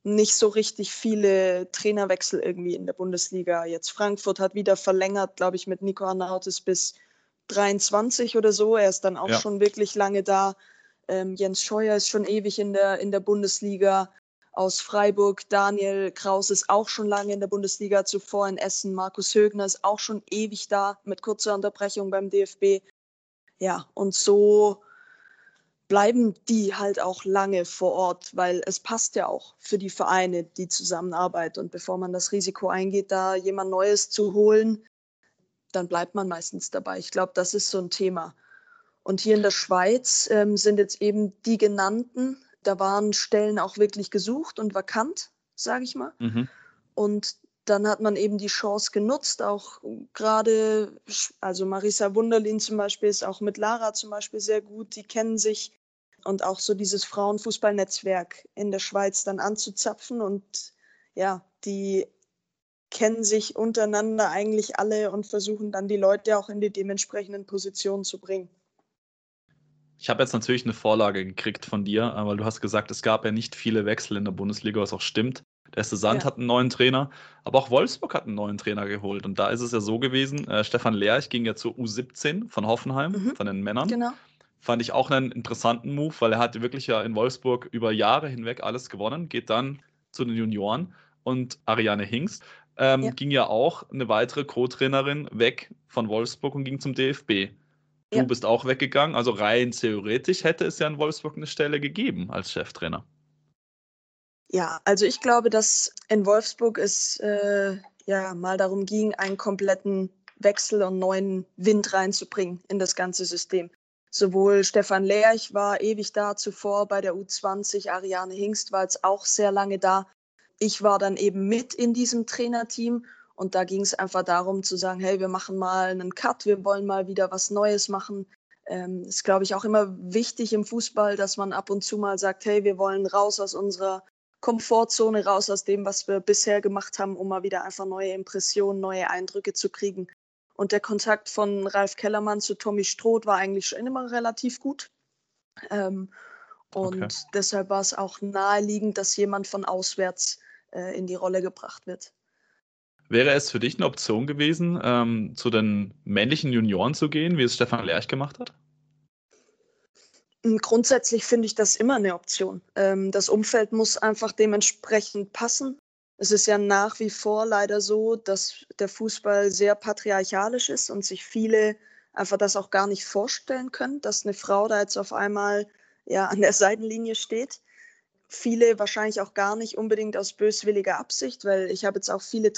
nicht 0.03 0.35
so 0.35 0.49
richtig 0.49 0.93
viele 0.93 1.73
Trainerwechsel 1.73 2.41
irgendwie 2.41 2.75
in 2.75 2.85
der 2.85 2.93
Bundesliga. 2.93 3.65
Jetzt 3.65 3.91
Frankfurt 3.91 4.41
hat 4.41 4.55
wieder 4.55 4.77
verlängert, 4.77 5.37
glaube 5.37 5.57
ich, 5.57 5.67
mit 5.67 5.81
Nico 5.81 6.05
Arnautis 6.05 6.61
bis 6.61 6.95
23 7.49 8.37
oder 8.37 8.53
so. 8.53 8.77
Er 8.77 8.91
ist 8.91 9.01
dann 9.01 9.17
auch 9.17 9.31
ja. 9.31 9.41
schon 9.41 9.59
wirklich 9.59 9.95
lange 9.95 10.23
da. 10.23 10.55
Ähm, 11.11 11.35
Jens 11.35 11.61
Scheuer 11.61 11.97
ist 11.97 12.09
schon 12.09 12.25
ewig 12.25 12.61
in 12.61 12.73
der, 12.73 13.01
in 13.01 13.11
der 13.11 13.19
Bundesliga 13.19 14.13
aus 14.53 14.81
Freiburg. 14.81 15.49
Daniel 15.49 16.13
Kraus 16.13 16.51
ist 16.51 16.71
auch 16.71 16.89
schon 16.89 17.09
lange 17.09 17.33
in 17.33 17.41
der 17.41 17.49
Bundesliga, 17.49 18.05
zuvor 18.05 18.49
in 18.49 18.59
Essen. 18.59 18.95
Markus 18.95 19.35
Högner 19.35 19.65
ist 19.65 19.83
auch 19.83 19.99
schon 19.99 20.23
ewig 20.31 20.69
da 20.69 21.01
mit 21.03 21.21
kurzer 21.21 21.57
Unterbrechung 21.57 22.11
beim 22.11 22.31
DFB. 22.31 22.81
Ja, 23.59 23.89
und 23.95 24.15
so 24.15 24.83
bleiben 25.89 26.35
die 26.49 26.77
halt 26.77 27.01
auch 27.01 27.25
lange 27.25 27.65
vor 27.65 27.93
Ort, 27.93 28.31
weil 28.37 28.63
es 28.65 28.79
passt 28.79 29.17
ja 29.17 29.27
auch 29.27 29.57
für 29.59 29.79
die 29.79 29.91
Vereine 29.91 30.45
die 30.45 30.69
Zusammenarbeit. 30.69 31.59
Und 31.59 31.73
bevor 31.73 31.99
man 31.99 32.13
das 32.13 32.31
Risiko 32.31 32.69
eingeht, 32.69 33.11
da 33.11 33.35
jemand 33.35 33.71
Neues 33.71 34.11
zu 34.11 34.33
holen, 34.33 34.87
dann 35.73 35.89
bleibt 35.89 36.15
man 36.15 36.29
meistens 36.29 36.71
dabei. 36.71 37.01
Ich 37.01 37.11
glaube, 37.11 37.33
das 37.35 37.53
ist 37.53 37.69
so 37.69 37.79
ein 37.79 37.91
Thema. 37.91 38.37
Und 39.03 39.21
hier 39.21 39.37
in 39.37 39.43
der 39.43 39.51
Schweiz 39.51 40.29
ähm, 40.31 40.57
sind 40.57 40.79
jetzt 40.79 41.01
eben 41.01 41.33
die 41.43 41.59
genannten, 41.59 42.37
da 42.63 42.79
waren 42.79 43.13
Stellen 43.13 43.59
auch 43.59 43.79
wirklich 43.79 44.11
gesucht 44.11 44.59
und 44.59 44.75
vakant, 44.75 45.31
sage 45.55 45.85
ich 45.85 45.95
mal. 45.95 46.13
Mhm. 46.19 46.49
Und 46.95 47.37
dann 47.65 47.87
hat 47.87 48.01
man 48.01 48.17
eben 48.17 48.39
die 48.39 48.49
Chance 48.49 48.91
genutzt, 48.91 49.43
auch 49.43 49.81
gerade, 50.13 51.01
also 51.41 51.67
Marisa 51.67 52.15
Wunderlin 52.15 52.59
zum 52.61 52.77
Beispiel 52.77 53.09
ist 53.09 53.25
auch 53.25 53.41
mit 53.41 53.59
Lara 53.59 53.93
zum 53.93 54.11
Beispiel 54.11 54.41
sehr 54.41 54.61
gut, 54.61 54.97
die 54.97 55.05
kennen 55.05 55.39
sich 55.39 55.73
und 56.25 56.45
auch 56.45 56.59
so 56.59 56.75
dieses 56.75 57.05
Frauenfußballnetzwerk 57.05 58.49
in 58.55 58.71
der 58.71 58.79
Schweiz 58.79 59.25
dann 59.25 59.41
anzuzapfen 59.41 60.21
und 60.21 60.73
ja, 61.15 61.45
die 61.65 62.07
kennen 62.91 63.23
sich 63.23 63.57
untereinander 63.57 64.31
eigentlich 64.31 64.79
alle 64.79 65.13
und 65.13 65.27
versuchen 65.27 65.71
dann 65.71 65.87
die 65.87 65.97
Leute 65.97 66.37
auch 66.39 66.49
in 66.49 66.61
die 66.61 66.71
dementsprechenden 66.71 67.47
Positionen 67.47 68.05
zu 68.05 68.19
bringen. 68.19 68.51
Ich 70.01 70.09
habe 70.09 70.23
jetzt 70.23 70.33
natürlich 70.33 70.65
eine 70.65 70.73
Vorlage 70.73 71.27
gekriegt 71.27 71.67
von 71.67 71.85
dir, 71.85 72.13
weil 72.17 72.39
du 72.39 72.45
hast 72.45 72.63
gesagt, 72.63 72.91
es 72.91 73.03
gab 73.03 73.25
ja 73.27 73.33
nicht 73.33 73.55
viele 73.55 73.85
Wechsel 73.85 74.17
in 74.17 74.25
der 74.25 74.33
Bundesliga, 74.33 74.81
was 74.81 74.95
auch 74.95 75.03
stimmt. 75.03 75.45
Der 75.69 75.79
erste 75.79 75.99
Sand 75.99 76.23
ja. 76.23 76.27
hat 76.27 76.39
einen 76.39 76.47
neuen 76.47 76.71
Trainer, 76.71 77.11
aber 77.45 77.59
auch 77.59 77.71
Wolfsburg 77.71 78.15
hat 78.15 78.25
einen 78.25 78.35
neuen 78.35 78.57
Trainer 78.57 78.87
geholt. 78.87 79.27
Und 79.27 79.39
da 79.39 79.51
ist 79.51 79.61
es 79.61 79.73
ja 79.73 79.81
so 79.81 79.99
gewesen, 79.99 80.49
äh, 80.49 80.65
Stefan 80.65 80.95
Lerch 80.95 81.29
ging 81.29 81.45
ja 81.45 81.55
zur 81.55 81.73
U17 81.75 82.49
von 82.49 82.67
Hoffenheim, 82.67 83.13
mhm. 83.13 83.37
von 83.37 83.47
den 83.47 83.63
Männern. 83.63 83.89
Genau. 83.89 84.13
Fand 84.59 84.81
ich 84.81 84.93
auch 84.93 85.11
einen 85.11 85.33
interessanten 85.33 85.95
Move, 85.95 86.15
weil 86.19 86.33
er 86.33 86.39
hat 86.39 86.61
wirklich 86.61 86.87
ja 86.87 87.03
in 87.03 87.15
Wolfsburg 87.15 87.69
über 87.71 87.93
Jahre 87.93 88.29
hinweg 88.29 88.63
alles 88.63 88.89
gewonnen, 88.89 89.29
geht 89.29 89.51
dann 89.51 89.81
zu 90.13 90.25
den 90.25 90.35
Junioren 90.35 90.95
und 91.23 91.59
Ariane 91.67 92.05
Hingst 92.05 92.43
ähm, 92.81 93.03
ja. 93.03 93.11
ging 93.11 93.31
ja 93.31 93.47
auch 93.47 93.89
eine 93.91 94.09
weitere 94.09 94.45
Co-Trainerin 94.45 95.29
weg 95.33 95.71
von 95.87 96.09
Wolfsburg 96.09 96.55
und 96.55 96.65
ging 96.65 96.81
zum 96.81 96.95
DFB. 96.95 97.51
Du 98.11 98.19
ja. 98.19 98.25
bist 98.25 98.45
auch 98.45 98.65
weggegangen. 98.65 99.15
Also 99.15 99.31
rein 99.31 99.71
theoretisch 99.71 100.45
hätte 100.45 100.65
es 100.67 100.79
ja 100.79 100.89
in 100.89 100.99
Wolfsburg 100.99 101.37
eine 101.37 101.47
Stelle 101.47 101.81
gegeben 101.81 102.31
als 102.31 102.51
Cheftrainer. 102.51 103.07
Ja, 104.53 104.81
also 104.85 105.07
ich 105.07 105.21
glaube, 105.21 105.49
dass 105.49 105.95
in 106.09 106.27
Wolfsburg 106.27 106.79
es 106.79 107.19
äh, 107.21 107.77
ja 108.07 108.35
mal 108.35 108.57
darum 108.57 108.85
ging, 108.85 109.15
einen 109.15 109.37
kompletten 109.37 110.11
Wechsel 110.41 110.83
und 110.83 110.99
neuen 110.99 111.47
Wind 111.57 111.93
reinzubringen 111.93 112.61
in 112.69 112.81
das 112.81 112.97
ganze 112.97 113.25
System. 113.25 113.71
Sowohl 114.11 114.65
Stefan 114.65 115.05
Lerch 115.05 115.55
war 115.55 115.81
ewig 115.81 116.13
da 116.13 116.35
zuvor 116.35 116.89
bei 116.89 117.01
der 117.01 117.15
U20, 117.15 117.91
Ariane 117.91 118.35
Hingst 118.35 118.73
war 118.73 118.83
jetzt 118.83 119.05
auch 119.05 119.25
sehr 119.25 119.53
lange 119.53 119.79
da. 119.79 120.09
Ich 120.59 120.83
war 120.83 120.99
dann 120.99 121.17
eben 121.17 121.47
mit 121.47 121.73
in 121.73 121.95
diesem 121.95 122.27
Trainerteam 122.27 123.07
und 123.41 123.55
da 123.55 123.65
ging 123.65 123.81
es 123.81 123.95
einfach 123.95 124.23
darum 124.23 124.63
zu 124.63 124.77
sagen, 124.77 125.01
hey, 125.01 125.19
wir 125.19 125.29
machen 125.29 125.57
mal 125.57 125.89
einen 125.89 126.15
Cut, 126.15 126.45
wir 126.45 126.63
wollen 126.63 126.85
mal 126.85 127.07
wieder 127.07 127.31
was 127.31 127.51
Neues 127.51 127.89
machen. 127.89 128.27
Ähm, 128.67 129.03
ist, 129.05 129.25
glaube 129.25 129.45
ich, 129.45 129.55
auch 129.55 129.65
immer 129.65 129.97
wichtig 129.99 130.53
im 130.53 130.63
Fußball, 130.63 131.17
dass 131.17 131.39
man 131.39 131.55
ab 131.55 131.71
und 131.71 131.83
zu 131.83 131.97
mal 131.97 132.19
sagt, 132.19 132.45
hey, 132.45 132.65
wir 132.65 132.77
wollen 132.77 133.07
raus 133.07 133.41
aus 133.41 133.55
unserer 133.55 134.05
Komfortzone, 134.41 135.25
raus 135.25 135.49
aus 135.49 135.65
dem, 135.65 135.87
was 135.87 136.07
wir 136.07 136.21
bisher 136.21 136.61
gemacht 136.61 136.99
haben, 136.99 137.17
um 137.17 137.29
mal 137.29 137.43
wieder 137.43 137.65
einfach 137.65 137.87
neue 137.87 138.13
Impressionen, 138.13 138.79
neue 138.79 139.09
Eindrücke 139.09 139.55
zu 139.55 139.71
kriegen. 139.71 140.09
Und 140.53 140.73
der 140.73 140.81
Kontakt 140.81 141.31
von 141.31 141.67
Ralf 141.67 141.97
Kellermann 141.97 142.43
zu 142.43 142.57
Tommy 142.57 142.85
Stroth 142.85 143.25
war 143.25 143.39
eigentlich 143.39 143.69
schon 143.69 143.87
immer 143.87 144.13
relativ 144.13 144.61
gut. 144.61 144.91
Ähm, 145.71 146.13
und 146.75 147.05
okay. 147.05 147.15
deshalb 147.33 147.71
war 147.71 147.81
es 147.81 147.95
auch 147.95 148.21
naheliegend, 148.21 148.99
dass 148.99 149.17
jemand 149.17 149.47
von 149.47 149.65
auswärts 149.65 150.41
äh, 150.73 150.95
in 150.95 151.07
die 151.07 151.15
Rolle 151.15 151.41
gebracht 151.41 151.87
wird. 151.87 152.13
Wäre 153.11 153.33
es 153.33 153.51
für 153.51 153.61
dich 153.61 153.77
eine 153.77 153.85
Option 153.85 154.27
gewesen, 154.27 154.81
ähm, 154.83 155.35
zu 155.37 155.51
den 155.51 155.93
männlichen 156.05 156.53
Junioren 156.53 156.95
zu 156.95 157.11
gehen, 157.11 157.37
wie 157.37 157.43
es 157.43 157.55
Stefan 157.55 157.85
Lerch 157.85 158.09
gemacht 158.09 158.39
hat? 158.39 158.55
Hm, 160.45 160.57
grundsätzlich 160.59 161.27
finde 161.27 161.45
ich 161.45 161.55
das 161.55 161.77
immer 161.77 161.97
eine 161.97 162.15
Option. 162.15 162.63
Ähm, 162.77 163.11
das 163.11 163.29
Umfeld 163.29 163.73
muss 163.73 163.99
einfach 163.99 164.33
dementsprechend 164.33 165.35
passen 165.35 165.79
es 166.21 166.31
ist 166.33 166.45
ja 166.45 166.59
nach 166.59 167.01
wie 167.01 167.09
vor 167.09 167.47
leider 167.47 167.81
so, 167.81 168.15
dass 168.15 168.67
der 168.79 168.91
Fußball 168.91 169.51
sehr 169.51 169.75
patriarchalisch 169.75 170.69
ist 170.69 170.91
und 170.91 171.03
sich 171.03 171.25
viele 171.25 171.77
einfach 172.13 172.37
das 172.37 172.57
auch 172.57 172.69
gar 172.69 172.87
nicht 172.87 173.07
vorstellen 173.07 173.73
können, 173.73 174.03
dass 174.03 174.27
eine 174.27 174.35
Frau 174.35 174.69
da 174.69 174.81
jetzt 174.81 174.99
auf 174.99 175.15
einmal 175.15 175.67
ja 176.05 176.27
an 176.27 176.43
der 176.43 176.53
Seitenlinie 176.53 177.15
steht. 177.15 177.63
Viele 178.29 178.79
wahrscheinlich 178.79 179.23
auch 179.23 179.33
gar 179.33 179.57
nicht 179.57 179.79
unbedingt 179.79 180.15
aus 180.19 180.35
böswilliger 180.35 180.99
Absicht, 180.99 181.47
weil 181.47 181.71
ich 181.71 181.87
habe 181.87 181.97
jetzt 181.97 182.11
auch 182.11 182.21
viele 182.21 182.53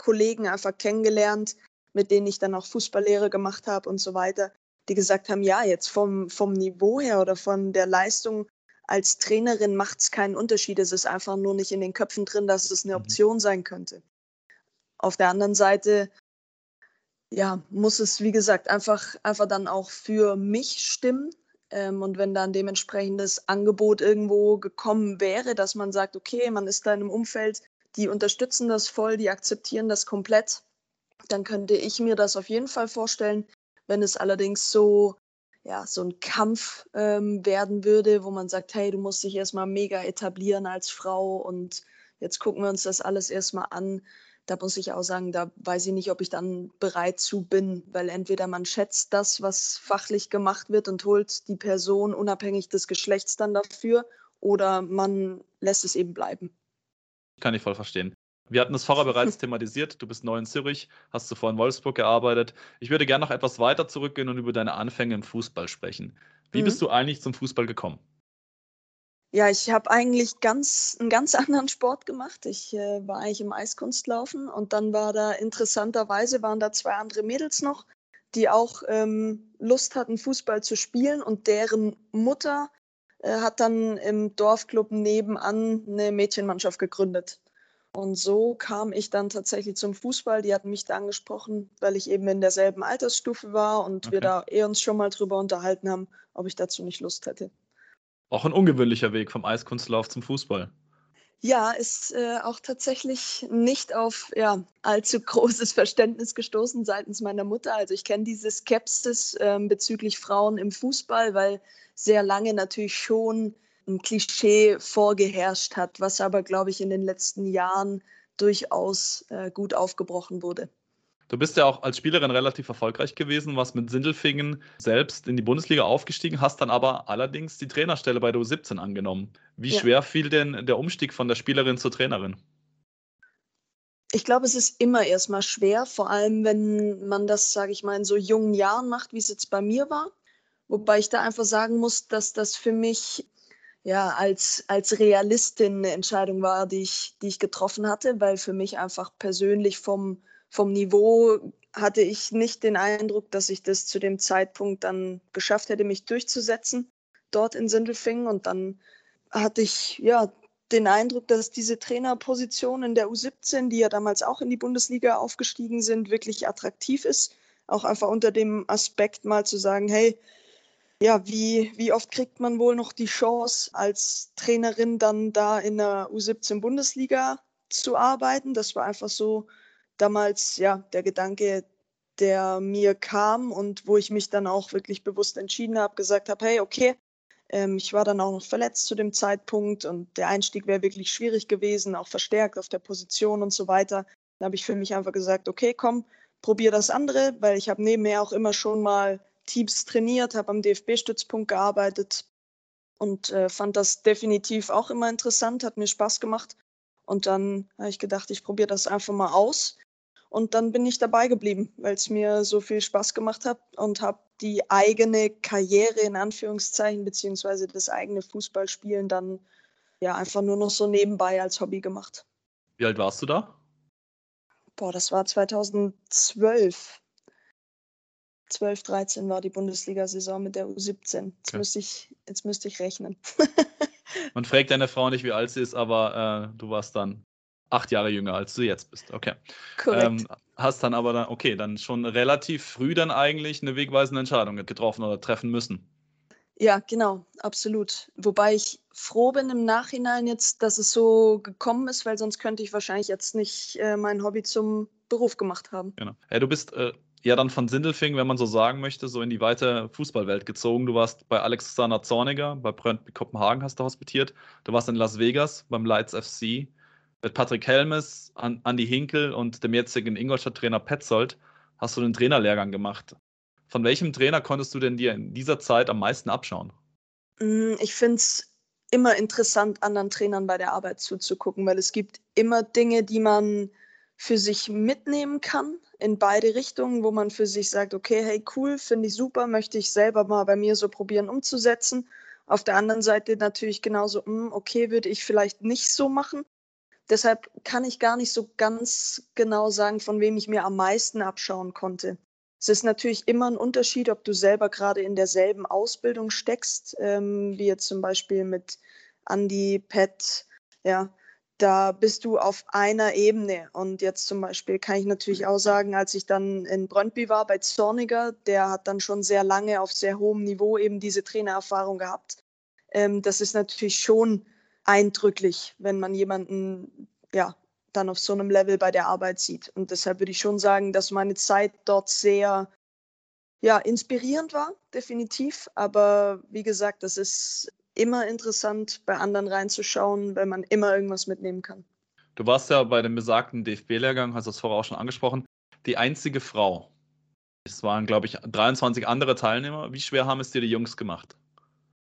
Trainerkollegen 0.00 0.46
einfach 0.46 0.76
kennengelernt, 0.76 1.56
mit 1.92 2.10
denen 2.10 2.26
ich 2.26 2.38
dann 2.38 2.54
auch 2.54 2.66
Fußballlehre 2.66 3.30
gemacht 3.30 3.66
habe 3.66 3.88
und 3.88 3.98
so 3.98 4.14
weiter, 4.14 4.52
die 4.88 4.94
gesagt 4.94 5.28
haben, 5.28 5.42
ja, 5.42 5.62
jetzt 5.64 5.88
vom, 5.88 6.30
vom 6.30 6.52
Niveau 6.52 7.00
her 7.00 7.20
oder 7.20 7.36
von 7.36 7.72
der 7.72 7.86
Leistung 7.86 8.48
als 8.84 9.18
Trainerin 9.18 9.76
macht 9.76 10.00
es 10.00 10.10
keinen 10.10 10.36
Unterschied. 10.36 10.78
Es 10.78 10.92
ist 10.92 11.06
einfach 11.06 11.36
nur 11.36 11.54
nicht 11.54 11.70
in 11.70 11.80
den 11.80 11.92
Köpfen 11.92 12.24
drin, 12.24 12.46
dass 12.46 12.70
es 12.70 12.84
eine 12.84 12.94
mhm. 12.94 13.02
Option 13.02 13.40
sein 13.40 13.62
könnte. 13.62 14.02
Auf 14.98 15.16
der 15.16 15.28
anderen 15.28 15.54
Seite, 15.54 16.10
ja, 17.30 17.62
muss 17.70 18.00
es, 18.00 18.20
wie 18.20 18.32
gesagt, 18.32 18.68
einfach, 18.68 19.14
einfach 19.22 19.46
dann 19.46 19.68
auch 19.68 19.90
für 19.90 20.34
mich 20.36 20.82
stimmen. 20.82 21.30
Ähm, 21.70 22.02
und 22.02 22.18
wenn 22.18 22.34
dann 22.34 22.52
dementsprechendes 22.52 23.48
Angebot 23.48 24.00
irgendwo 24.00 24.58
gekommen 24.58 25.20
wäre, 25.20 25.54
dass 25.54 25.76
man 25.76 25.92
sagt, 25.92 26.16
okay, 26.16 26.50
man 26.50 26.66
ist 26.66 26.84
da 26.84 26.92
in 26.92 27.00
einem 27.00 27.10
Umfeld, 27.10 27.62
die 27.96 28.08
unterstützen 28.08 28.68
das 28.68 28.88
voll, 28.88 29.16
die 29.16 29.30
akzeptieren 29.30 29.88
das 29.88 30.06
komplett, 30.06 30.62
dann 31.28 31.44
könnte 31.44 31.74
ich 31.74 32.00
mir 32.00 32.16
das 32.16 32.36
auf 32.36 32.48
jeden 32.48 32.68
Fall 32.68 32.88
vorstellen. 32.88 33.46
Wenn 33.86 34.02
es 34.02 34.16
allerdings 34.16 34.70
so 34.70 35.16
ja, 35.62 35.86
so 35.86 36.02
ein 36.02 36.20
Kampf 36.20 36.86
ähm, 36.94 37.44
werden 37.44 37.84
würde, 37.84 38.24
wo 38.24 38.30
man 38.30 38.48
sagt, 38.48 38.74
hey, 38.74 38.90
du 38.90 38.98
musst 38.98 39.22
dich 39.22 39.36
erstmal 39.36 39.66
mega 39.66 40.02
etablieren 40.02 40.66
als 40.66 40.90
Frau 40.90 41.36
und 41.36 41.82
jetzt 42.18 42.38
gucken 42.38 42.62
wir 42.62 42.70
uns 42.70 42.84
das 42.84 43.00
alles 43.00 43.30
erstmal 43.30 43.66
an. 43.70 44.02
Da 44.46 44.56
muss 44.60 44.78
ich 44.78 44.92
auch 44.92 45.02
sagen, 45.02 45.32
da 45.32 45.52
weiß 45.56 45.86
ich 45.86 45.92
nicht, 45.92 46.10
ob 46.10 46.22
ich 46.22 46.30
dann 46.30 46.72
bereit 46.80 47.20
zu 47.20 47.42
bin, 47.42 47.84
weil 47.92 48.08
entweder 48.08 48.46
man 48.46 48.64
schätzt 48.64 49.12
das, 49.12 49.42
was 49.42 49.76
fachlich 49.76 50.30
gemacht 50.30 50.70
wird 50.70 50.88
und 50.88 51.04
holt 51.04 51.46
die 51.48 51.56
Person 51.56 52.14
unabhängig 52.14 52.68
des 52.68 52.86
Geschlechts 52.88 53.36
dann 53.36 53.54
dafür 53.54 54.06
oder 54.40 54.80
man 54.80 55.44
lässt 55.60 55.84
es 55.84 55.94
eben 55.94 56.14
bleiben. 56.14 56.56
Kann 57.40 57.54
ich 57.54 57.62
voll 57.62 57.74
verstehen. 57.74 58.14
Wir 58.48 58.60
hatten 58.60 58.74
es 58.74 58.84
vorher 58.84 59.04
bereits 59.04 59.38
thematisiert. 59.38 60.00
Du 60.02 60.06
bist 60.06 60.24
neu 60.24 60.36
in 60.36 60.46
Zürich, 60.46 60.88
hast 61.10 61.28
zuvor 61.28 61.50
in 61.50 61.58
Wolfsburg 61.58 61.96
gearbeitet. 61.96 62.54
Ich 62.80 62.90
würde 62.90 63.06
gerne 63.06 63.24
noch 63.24 63.30
etwas 63.30 63.58
weiter 63.58 63.88
zurückgehen 63.88 64.28
und 64.28 64.38
über 64.38 64.52
deine 64.52 64.74
Anfänge 64.74 65.14
im 65.14 65.22
Fußball 65.22 65.68
sprechen. 65.68 66.16
Wie 66.52 66.60
mhm. 66.60 66.64
bist 66.64 66.82
du 66.82 66.90
eigentlich 66.90 67.22
zum 67.22 67.32
Fußball 67.32 67.66
gekommen? 67.66 67.98
Ja, 69.32 69.48
ich 69.48 69.70
habe 69.70 69.90
eigentlich 69.90 70.40
ganz, 70.40 70.96
einen 70.98 71.08
ganz 71.08 71.34
anderen 71.36 71.68
Sport 71.68 72.06
gemacht. 72.06 72.46
Ich 72.46 72.74
äh, 72.74 73.06
war 73.06 73.20
eigentlich 73.20 73.40
im 73.40 73.52
Eiskunstlaufen 73.52 74.48
und 74.48 74.72
dann 74.72 74.92
war 74.92 75.12
da 75.12 75.32
interessanterweise 75.32 76.42
waren 76.42 76.60
da 76.60 76.72
zwei 76.72 76.94
andere 76.94 77.22
Mädels 77.22 77.62
noch, 77.62 77.86
die 78.34 78.48
auch 78.48 78.82
ähm, 78.88 79.54
Lust 79.58 79.94
hatten, 79.94 80.18
Fußball 80.18 80.62
zu 80.62 80.76
spielen 80.76 81.22
und 81.22 81.46
deren 81.46 81.96
Mutter 82.10 82.70
hat 83.22 83.60
dann 83.60 83.96
im 83.98 84.34
Dorfclub 84.36 84.90
nebenan 84.90 85.84
eine 85.86 86.12
Mädchenmannschaft 86.12 86.78
gegründet. 86.78 87.40
Und 87.92 88.14
so 88.14 88.54
kam 88.54 88.92
ich 88.92 89.10
dann 89.10 89.28
tatsächlich 89.28 89.76
zum 89.76 89.94
Fußball. 89.94 90.42
Die 90.42 90.54
hatten 90.54 90.70
mich 90.70 90.84
da 90.84 90.96
angesprochen, 90.96 91.70
weil 91.80 91.96
ich 91.96 92.08
eben 92.08 92.28
in 92.28 92.40
derselben 92.40 92.84
Altersstufe 92.84 93.52
war 93.52 93.84
und 93.84 94.06
okay. 94.06 94.12
wir 94.14 94.20
da 94.20 94.44
eh 94.48 94.62
uns 94.62 94.80
schon 94.80 94.96
mal 94.96 95.10
drüber 95.10 95.38
unterhalten 95.38 95.90
haben, 95.90 96.08
ob 96.32 96.46
ich 96.46 96.54
dazu 96.54 96.84
nicht 96.84 97.00
Lust 97.00 97.26
hätte. 97.26 97.50
Auch 98.28 98.44
ein 98.44 98.52
ungewöhnlicher 98.52 99.12
Weg 99.12 99.32
vom 99.32 99.44
Eiskunstlauf 99.44 100.08
zum 100.08 100.22
Fußball. 100.22 100.70
Ja, 101.42 101.70
ist 101.70 102.12
äh, 102.12 102.38
auch 102.42 102.60
tatsächlich 102.60 103.46
nicht 103.50 103.94
auf 103.94 104.30
ja, 104.36 104.62
allzu 104.82 105.20
großes 105.20 105.72
Verständnis 105.72 106.34
gestoßen 106.34 106.84
seitens 106.84 107.22
meiner 107.22 107.44
Mutter. 107.44 107.74
Also 107.74 107.94
ich 107.94 108.04
kenne 108.04 108.24
diese 108.24 108.50
Skepsis 108.50 109.34
äh, 109.34 109.58
bezüglich 109.60 110.18
Frauen 110.18 110.58
im 110.58 110.70
Fußball, 110.70 111.32
weil 111.32 111.62
sehr 111.94 112.22
lange 112.22 112.52
natürlich 112.52 112.94
schon 112.94 113.54
ein 113.88 114.02
Klischee 114.02 114.78
vorgeherrscht 114.78 115.76
hat, 115.76 115.98
was 116.00 116.20
aber, 116.20 116.42
glaube 116.42 116.70
ich, 116.70 116.82
in 116.82 116.90
den 116.90 117.02
letzten 117.02 117.46
Jahren 117.46 118.02
durchaus 118.36 119.24
äh, 119.30 119.50
gut 119.50 119.72
aufgebrochen 119.72 120.42
wurde. 120.42 120.68
Du 121.30 121.38
bist 121.38 121.56
ja 121.56 121.64
auch 121.64 121.84
als 121.84 121.96
Spielerin 121.96 122.32
relativ 122.32 122.68
erfolgreich 122.68 123.14
gewesen, 123.14 123.54
warst 123.54 123.76
mit 123.76 123.88
Sindelfingen 123.88 124.64
selbst 124.78 125.28
in 125.28 125.36
die 125.36 125.44
Bundesliga 125.44 125.84
aufgestiegen, 125.84 126.40
hast 126.40 126.60
dann 126.60 126.70
aber 126.70 127.08
allerdings 127.08 127.56
die 127.56 127.68
Trainerstelle 127.68 128.18
bei 128.18 128.32
der 128.32 128.40
U17 128.40 128.78
angenommen. 128.78 129.32
Wie 129.56 129.70
ja. 129.70 129.78
schwer 129.78 130.02
fiel 130.02 130.28
denn 130.28 130.66
der 130.66 130.76
Umstieg 130.76 131.14
von 131.14 131.28
der 131.28 131.36
Spielerin 131.36 131.78
zur 131.78 131.92
Trainerin? 131.92 132.34
Ich 134.10 134.24
glaube, 134.24 134.44
es 134.44 134.56
ist 134.56 134.80
immer 134.80 135.04
erstmal 135.06 135.42
schwer, 135.42 135.86
vor 135.86 136.10
allem 136.10 136.42
wenn 136.42 137.06
man 137.06 137.28
das, 137.28 137.52
sage 137.52 137.70
ich 137.70 137.84
mal, 137.84 137.94
in 137.94 138.04
so 138.04 138.16
jungen 138.16 138.52
Jahren 138.52 138.88
macht, 138.88 139.12
wie 139.12 139.18
es 139.18 139.28
jetzt 139.28 139.50
bei 139.50 139.62
mir 139.62 139.88
war. 139.88 140.10
Wobei 140.66 140.98
ich 140.98 141.10
da 141.10 141.20
einfach 141.22 141.44
sagen 141.44 141.76
muss, 141.76 142.08
dass 142.08 142.32
das 142.32 142.56
für 142.56 142.72
mich 142.72 143.24
ja, 143.84 144.08
als, 144.08 144.64
als 144.66 144.98
Realistin 144.98 145.76
eine 145.76 145.92
Entscheidung 145.92 146.42
war, 146.42 146.66
die 146.66 146.82
ich, 146.82 147.14
die 147.22 147.28
ich 147.28 147.38
getroffen 147.38 147.86
hatte, 147.86 148.20
weil 148.20 148.36
für 148.36 148.52
mich 148.52 148.78
einfach 148.78 149.12
persönlich 149.16 149.78
vom, 149.78 150.20
vom 150.50 150.72
Niveau 150.72 151.52
hatte 151.72 152.02
ich 152.02 152.32
nicht 152.32 152.62
den 152.64 152.76
Eindruck, 152.76 153.30
dass 153.30 153.48
ich 153.48 153.62
das 153.62 153.86
zu 153.86 153.98
dem 153.98 154.18
Zeitpunkt 154.18 154.84
dann 154.84 155.20
geschafft 155.32 155.68
hätte, 155.68 155.84
mich 155.84 156.04
durchzusetzen 156.04 156.90
dort 157.30 157.54
in 157.54 157.68
Sindelfingen. 157.68 158.26
Und 158.26 158.46
dann 158.46 158.80
hatte 159.30 159.62
ich 159.62 159.98
ja 159.98 160.32
den 160.72 160.88
Eindruck, 160.88 161.28
dass 161.28 161.50
diese 161.50 161.78
Trainerposition 161.78 162.82
in 162.82 162.94
der 162.94 163.08
U17, 163.08 163.68
die 163.68 163.78
ja 163.78 163.88
damals 163.88 164.22
auch 164.22 164.40
in 164.40 164.50
die 164.50 164.56
Bundesliga 164.56 165.16
aufgestiegen 165.16 165.82
sind, 165.82 166.10
wirklich 166.10 166.48
attraktiv 166.48 167.04
ist. 167.04 167.36
Auch 167.68 167.84
einfach 167.84 168.08
unter 168.08 168.32
dem 168.32 168.64
Aspekt 168.68 169.24
mal 169.24 169.46
zu 169.46 169.56
sagen, 169.56 169.88
hey, 169.88 170.18
ja, 171.02 171.26
wie, 171.26 171.72
wie 171.76 171.92
oft 171.92 172.10
kriegt 172.10 172.40
man 172.40 172.58
wohl 172.58 172.76
noch 172.76 172.92
die 172.92 173.06
Chance, 173.06 173.70
als 173.72 174.32
Trainerin 174.36 174.98
dann 174.98 175.32
da 175.32 175.58
in 175.58 175.78
der 175.78 176.10
U17 176.12 176.60
Bundesliga 176.60 177.38
zu 177.68 177.96
arbeiten? 177.96 178.52
Das 178.52 178.74
war 178.76 178.84
einfach 178.84 179.08
so 179.08 179.46
damals 180.00 180.56
ja 180.56 180.78
der 180.92 181.02
Gedanke, 181.02 181.64
der 182.18 182.60
mir 182.60 182.94
kam 182.94 183.52
und 183.52 183.86
wo 183.86 183.96
ich 183.96 184.10
mich 184.10 184.30
dann 184.30 184.46
auch 184.46 184.72
wirklich 184.72 185.04
bewusst 185.04 185.36
entschieden 185.36 185.78
habe, 185.78 185.94
gesagt 185.94 186.28
habe, 186.28 186.44
hey, 186.44 186.60
okay, 186.60 186.96
ähm, 187.48 187.76
ich 187.76 187.92
war 187.92 188.04
dann 188.04 188.20
auch 188.20 188.32
noch 188.32 188.44
verletzt 188.44 188.86
zu 188.86 188.94
dem 188.94 189.12
Zeitpunkt 189.12 189.84
und 189.84 190.16
der 190.16 190.28
Einstieg 190.28 190.66
wäre 190.66 190.82
wirklich 190.82 191.12
schwierig 191.12 191.48
gewesen, 191.48 191.96
auch 191.96 192.08
verstärkt 192.08 192.58
auf 192.58 192.68
der 192.68 192.78
Position 192.78 193.42
und 193.42 193.52
so 193.52 193.68
weiter. 193.68 194.06
Da 194.38 194.46
habe 194.46 194.54
ich 194.54 194.64
für 194.64 194.74
mich 194.74 194.94
einfach 194.94 195.12
gesagt, 195.12 195.48
okay, 195.48 195.74
komm, 195.74 196.04
probier 196.42 196.70
das 196.70 196.90
andere, 196.90 197.36
weil 197.40 197.58
ich 197.58 197.68
habe 197.68 197.82
nebenher 197.82 198.22
auch 198.22 198.32
immer 198.32 198.52
schon 198.52 198.82
mal 198.82 199.20
Teams 199.46 199.84
trainiert, 199.84 200.34
habe 200.34 200.48
am 200.50 200.62
DFB-Stützpunkt 200.62 201.48
gearbeitet 201.48 202.24
und 202.98 203.30
äh, 203.30 203.48
fand 203.48 203.76
das 203.76 204.02
definitiv 204.02 204.70
auch 204.70 204.90
immer 204.90 205.08
interessant, 205.08 205.64
hat 205.64 205.76
mir 205.76 205.86
Spaß 205.86 206.20
gemacht. 206.20 206.56
Und 207.06 207.26
dann 207.26 207.68
habe 207.78 207.88
ich 207.88 207.98
gedacht, 207.98 208.30
ich 208.30 208.44
probiere 208.44 208.68
das 208.68 208.86
einfach 208.86 209.12
mal 209.12 209.32
aus. 209.32 209.76
Und 210.30 210.54
dann 210.54 210.70
bin 210.70 210.86
ich 210.86 210.98
dabei 210.98 211.26
geblieben, 211.26 211.72
weil 211.76 211.94
es 211.94 212.08
mir 212.08 212.44
so 212.44 212.60
viel 212.60 212.80
Spaß 212.80 213.14
gemacht 213.14 213.44
hat 213.44 213.58
und 213.76 214.00
habe 214.00 214.20
die 214.40 214.70
eigene 214.70 215.28
Karriere 215.28 216.00
in 216.00 216.14
Anführungszeichen 216.14 217.04
beziehungsweise 217.04 217.66
das 217.66 217.88
eigene 217.88 218.22
Fußballspielen 218.22 219.08
dann 219.08 219.40
ja 220.00 220.14
einfach 220.14 220.40
nur 220.40 220.56
noch 220.56 220.70
so 220.70 220.86
nebenbei 220.86 221.42
als 221.42 221.60
Hobby 221.60 221.80
gemacht. 221.80 222.26
Wie 222.76 222.86
alt 222.86 222.96
warst 222.96 223.20
du 223.20 223.26
da? 223.26 223.60
Boah, 224.76 224.92
das 224.92 225.10
war 225.10 225.24
2012. 225.26 227.00
12, 228.48 228.82
13 228.84 229.28
war 229.28 229.40
die 229.40 229.50
Bundesliga-Saison 229.50 230.42
mit 230.42 230.54
der 230.54 230.66
U17. 230.66 230.86
Jetzt, 230.86 231.48
okay. 231.48 231.58
müsste 231.58 231.78
ich, 231.80 232.14
jetzt 232.26 232.44
müsste 232.44 232.68
ich 232.68 232.78
rechnen. 232.80 233.16
Man 234.34 234.44
fragt 234.44 234.70
deine 234.70 234.88
Frau 234.88 235.10
nicht, 235.10 235.24
wie 235.24 235.32
alt 235.32 235.50
sie 235.50 235.60
ist, 235.60 235.74
aber 235.74 236.52
äh, 236.52 236.58
du 236.58 236.70
warst 236.70 236.96
dann 236.96 237.24
acht 237.70 237.90
Jahre 237.90 238.10
jünger, 238.10 238.34
als 238.34 238.54
du 238.54 238.62
jetzt 238.62 238.90
bist. 238.90 239.12
Okay. 239.12 239.34
Korrekt. 239.78 240.04
Ähm, 240.04 240.26
hast 240.56 240.82
dann 240.82 240.94
aber 240.94 241.12
dann, 241.12 241.28
okay, 241.28 241.56
dann 241.56 241.78
schon 241.78 242.04
relativ 242.04 242.64
früh 242.64 242.94
dann 242.94 243.10
eigentlich 243.10 243.62
eine 243.62 243.76
wegweisende 243.76 244.20
Entscheidung 244.20 244.56
getroffen 244.56 245.02
oder 245.02 245.20
treffen 245.20 245.50
müssen. 245.50 245.88
Ja, 246.58 246.78
genau, 246.80 247.24
absolut. 247.38 248.12
Wobei 248.16 248.54
ich 248.54 248.80
froh 248.92 249.32
bin 249.32 249.48
im 249.48 249.64
Nachhinein 249.64 250.26
jetzt, 250.26 250.62
dass 250.62 250.76
es 250.76 250.92
so 250.92 251.38
gekommen 251.38 251.88
ist, 251.88 252.04
weil 252.04 252.18
sonst 252.18 252.38
könnte 252.38 252.62
ich 252.62 252.74
wahrscheinlich 252.74 253.08
jetzt 253.08 253.34
nicht 253.34 253.76
äh, 253.76 253.96
mein 253.96 254.22
Hobby 254.22 254.42
zum 254.42 254.88
Beruf 255.08 255.38
gemacht 255.38 255.72
haben. 255.72 255.94
Genau. 255.96 256.12
Ja, 256.30 256.38
du 256.38 256.46
bist 256.46 256.74
äh, 256.74 256.92
ja 257.22 257.34
dann 257.34 257.48
von 257.48 257.66
Sindelfing, 257.66 258.14
wenn 258.16 258.26
man 258.26 258.36
so 258.36 258.44
sagen 258.44 258.80
möchte, 258.80 259.08
so 259.08 259.22
in 259.22 259.30
die 259.30 259.40
weite 259.40 259.88
Fußballwelt 259.88 260.44
gezogen. 260.44 260.84
Du 260.84 260.94
warst 260.94 261.26
bei 261.30 261.40
Alexander 261.40 262.02
Zorniger, 262.02 262.56
bei 262.56 262.72
Brøndby 262.72 263.12
Kopenhagen 263.12 263.62
hast 263.62 263.80
du 263.80 263.84
hospitiert. 263.84 264.34
Du 264.64 264.74
warst 264.74 264.90
in 264.90 264.96
Las 264.96 265.18
Vegas 265.18 265.64
beim 265.70 265.86
Lights 265.86 266.14
FC 266.14 266.68
mit 267.22 267.34
Patrick 267.34 267.66
Helmes, 267.66 268.32
Andi 268.34 268.86
Hinkel 268.86 269.32
und 269.32 269.62
dem 269.62 269.74
jetzigen 269.74 270.16
Ingolstadt-Trainer 270.16 270.80
Petzold 270.80 271.38
hast 271.78 271.96
du 271.96 272.00
den 272.00 272.12
Trainerlehrgang 272.12 272.72
gemacht. 272.72 273.14
Von 273.66 273.84
welchem 273.84 274.12
Trainer 274.12 274.40
konntest 274.40 274.74
du 274.74 274.80
denn 274.80 274.96
dir 274.96 275.12
in 275.12 275.34
dieser 275.34 275.58
Zeit 275.58 275.90
am 275.90 275.98
meisten 275.98 276.30
abschauen? 276.30 276.72
Mm, 277.38 277.74
ich 277.78 277.94
finde 277.94 278.16
es 278.16 278.52
immer 278.90 279.16
interessant, 279.16 279.82
anderen 279.82 280.10
Trainern 280.10 280.46
bei 280.46 280.58
der 280.58 280.72
Arbeit 280.72 281.00
zuzugucken, 281.00 281.64
weil 281.66 281.78
es 281.78 281.92
gibt 281.92 282.20
immer 282.34 282.62
Dinge, 282.62 283.04
die 283.04 283.20
man 283.20 283.70
für 284.16 284.36
sich 284.36 284.68
mitnehmen 284.68 285.40
kann 285.40 285.78
in 285.98 286.18
beide 286.18 286.54
Richtungen, 286.54 287.02
wo 287.02 287.10
man 287.10 287.30
für 287.30 287.46
sich 287.46 287.70
sagt, 287.70 287.94
okay, 287.94 288.22
hey, 288.22 288.44
cool, 288.56 288.78
finde 288.78 289.08
ich 289.08 289.14
super, 289.14 289.46
möchte 289.46 289.78
ich 289.78 289.92
selber 289.92 290.24
mal 290.24 290.44
bei 290.44 290.56
mir 290.56 290.74
so 290.76 290.88
probieren 290.88 291.28
umzusetzen. 291.28 292.08
Auf 292.46 292.64
der 292.64 292.76
anderen 292.76 293.02
Seite 293.02 293.36
natürlich 293.36 293.80
genauso, 293.82 294.22
mm, 294.24 294.52
okay, 294.52 294.90
würde 294.90 295.08
ich 295.08 295.24
vielleicht 295.24 295.62
nicht 295.62 295.90
so 295.90 296.08
machen. 296.08 296.44
Deshalb 297.10 297.50
kann 297.64 297.84
ich 297.84 297.98
gar 297.98 298.16
nicht 298.16 298.32
so 298.32 298.50
ganz 298.56 299.28
genau 299.34 299.70
sagen, 299.70 300.00
von 300.00 300.20
wem 300.20 300.36
ich 300.36 300.48
mir 300.48 300.64
am 300.64 300.76
meisten 300.76 301.22
abschauen 301.22 301.74
konnte. 301.74 302.16
Es 302.60 302.68
ist 302.68 302.84
natürlich 302.84 303.26
immer 303.26 303.50
ein 303.50 303.56
Unterschied, 303.56 304.08
ob 304.10 304.22
du 304.22 304.32
selber 304.32 304.68
gerade 304.68 305.00
in 305.00 305.16
derselben 305.16 305.66
Ausbildung 305.66 306.30
steckst, 306.30 306.94
ähm, 307.00 307.58
wie 307.58 307.66
jetzt 307.66 307.86
zum 307.86 308.00
Beispiel 308.00 308.44
mit 308.44 308.78
Andy, 309.28 309.78
Pet, 309.78 310.46
ja, 310.84 311.12
da 311.56 311.92
bist 311.92 312.24
du 312.24 312.38
auf 312.38 312.64
einer 312.68 313.14
Ebene. 313.14 313.68
Und 313.72 314.02
jetzt 314.02 314.26
zum 314.26 314.40
Beispiel 314.40 314.78
kann 314.78 314.96
ich 314.96 315.06
natürlich 315.06 315.46
auch 315.46 315.58
sagen, 315.58 315.94
als 315.94 316.14
ich 316.14 316.26
dann 316.26 316.64
in 316.66 316.88
Brøndby 316.88 317.28
war 317.28 317.46
bei 317.46 317.58
Zorniger, 317.58 318.32
der 318.46 318.70
hat 318.70 318.86
dann 318.86 319.00
schon 319.00 319.22
sehr 319.22 319.44
lange 319.44 319.80
auf 319.80 319.92
sehr 319.92 320.18
hohem 320.18 320.44
Niveau 320.44 320.78
eben 320.78 321.00
diese 321.00 321.24
Trainererfahrung 321.24 321.98
gehabt. 321.98 322.44
Ähm, 322.92 323.22
das 323.22 323.40
ist 323.40 323.54
natürlich 323.54 323.98
schon 323.98 324.46
eindrücklich, 324.84 325.74
wenn 325.78 326.00
man 326.00 326.14
jemanden 326.14 327.08
ja 327.32 327.56
dann 327.92 328.08
auf 328.08 328.18
so 328.18 328.32
einem 328.32 328.50
Level 328.50 328.78
bei 328.78 328.90
der 328.90 329.06
Arbeit 329.06 329.40
sieht. 329.40 329.68
Und 329.74 329.90
deshalb 329.90 330.20
würde 330.20 330.32
ich 330.32 330.38
schon 330.38 330.58
sagen, 330.58 330.92
dass 330.92 331.10
meine 331.10 331.34
Zeit 331.34 331.72
dort 331.84 332.08
sehr 332.08 332.68
ja, 333.62 333.78
inspirierend 333.78 334.52
war, 334.52 334.72
definitiv. 334.94 335.68
Aber 335.74 336.42
wie 336.50 336.62
gesagt, 336.62 337.02
das 337.02 337.16
ist 337.16 337.72
immer 337.94 338.26
interessant, 338.26 339.02
bei 339.06 339.16
anderen 339.16 339.48
reinzuschauen, 339.48 340.36
weil 340.36 340.46
man 340.46 340.62
immer 340.64 340.94
irgendwas 340.94 341.26
mitnehmen 341.26 341.62
kann. 341.62 341.84
Du 342.36 342.46
warst 342.46 342.70
ja 342.70 342.82
bei 342.84 343.02
dem 343.02 343.14
besagten 343.14 343.64
DFB-Lehrgang, 343.64 344.34
hast 344.34 344.46
das 344.46 344.60
vorher 344.60 344.78
auch 344.78 344.84
schon 344.84 344.96
angesprochen, 344.96 345.44
die 345.86 345.96
einzige 345.96 346.40
Frau. 346.40 346.90
Es 347.64 347.82
waren, 347.82 348.06
glaube 348.06 348.26
ich, 348.26 348.38
23 348.40 349.06
andere 349.06 349.34
Teilnehmer. 349.34 349.92
Wie 349.92 350.00
schwer 350.00 350.26
haben 350.26 350.40
es 350.40 350.50
dir 350.50 350.62
die 350.62 350.70
Jungs 350.70 350.96
gemacht? 350.96 351.36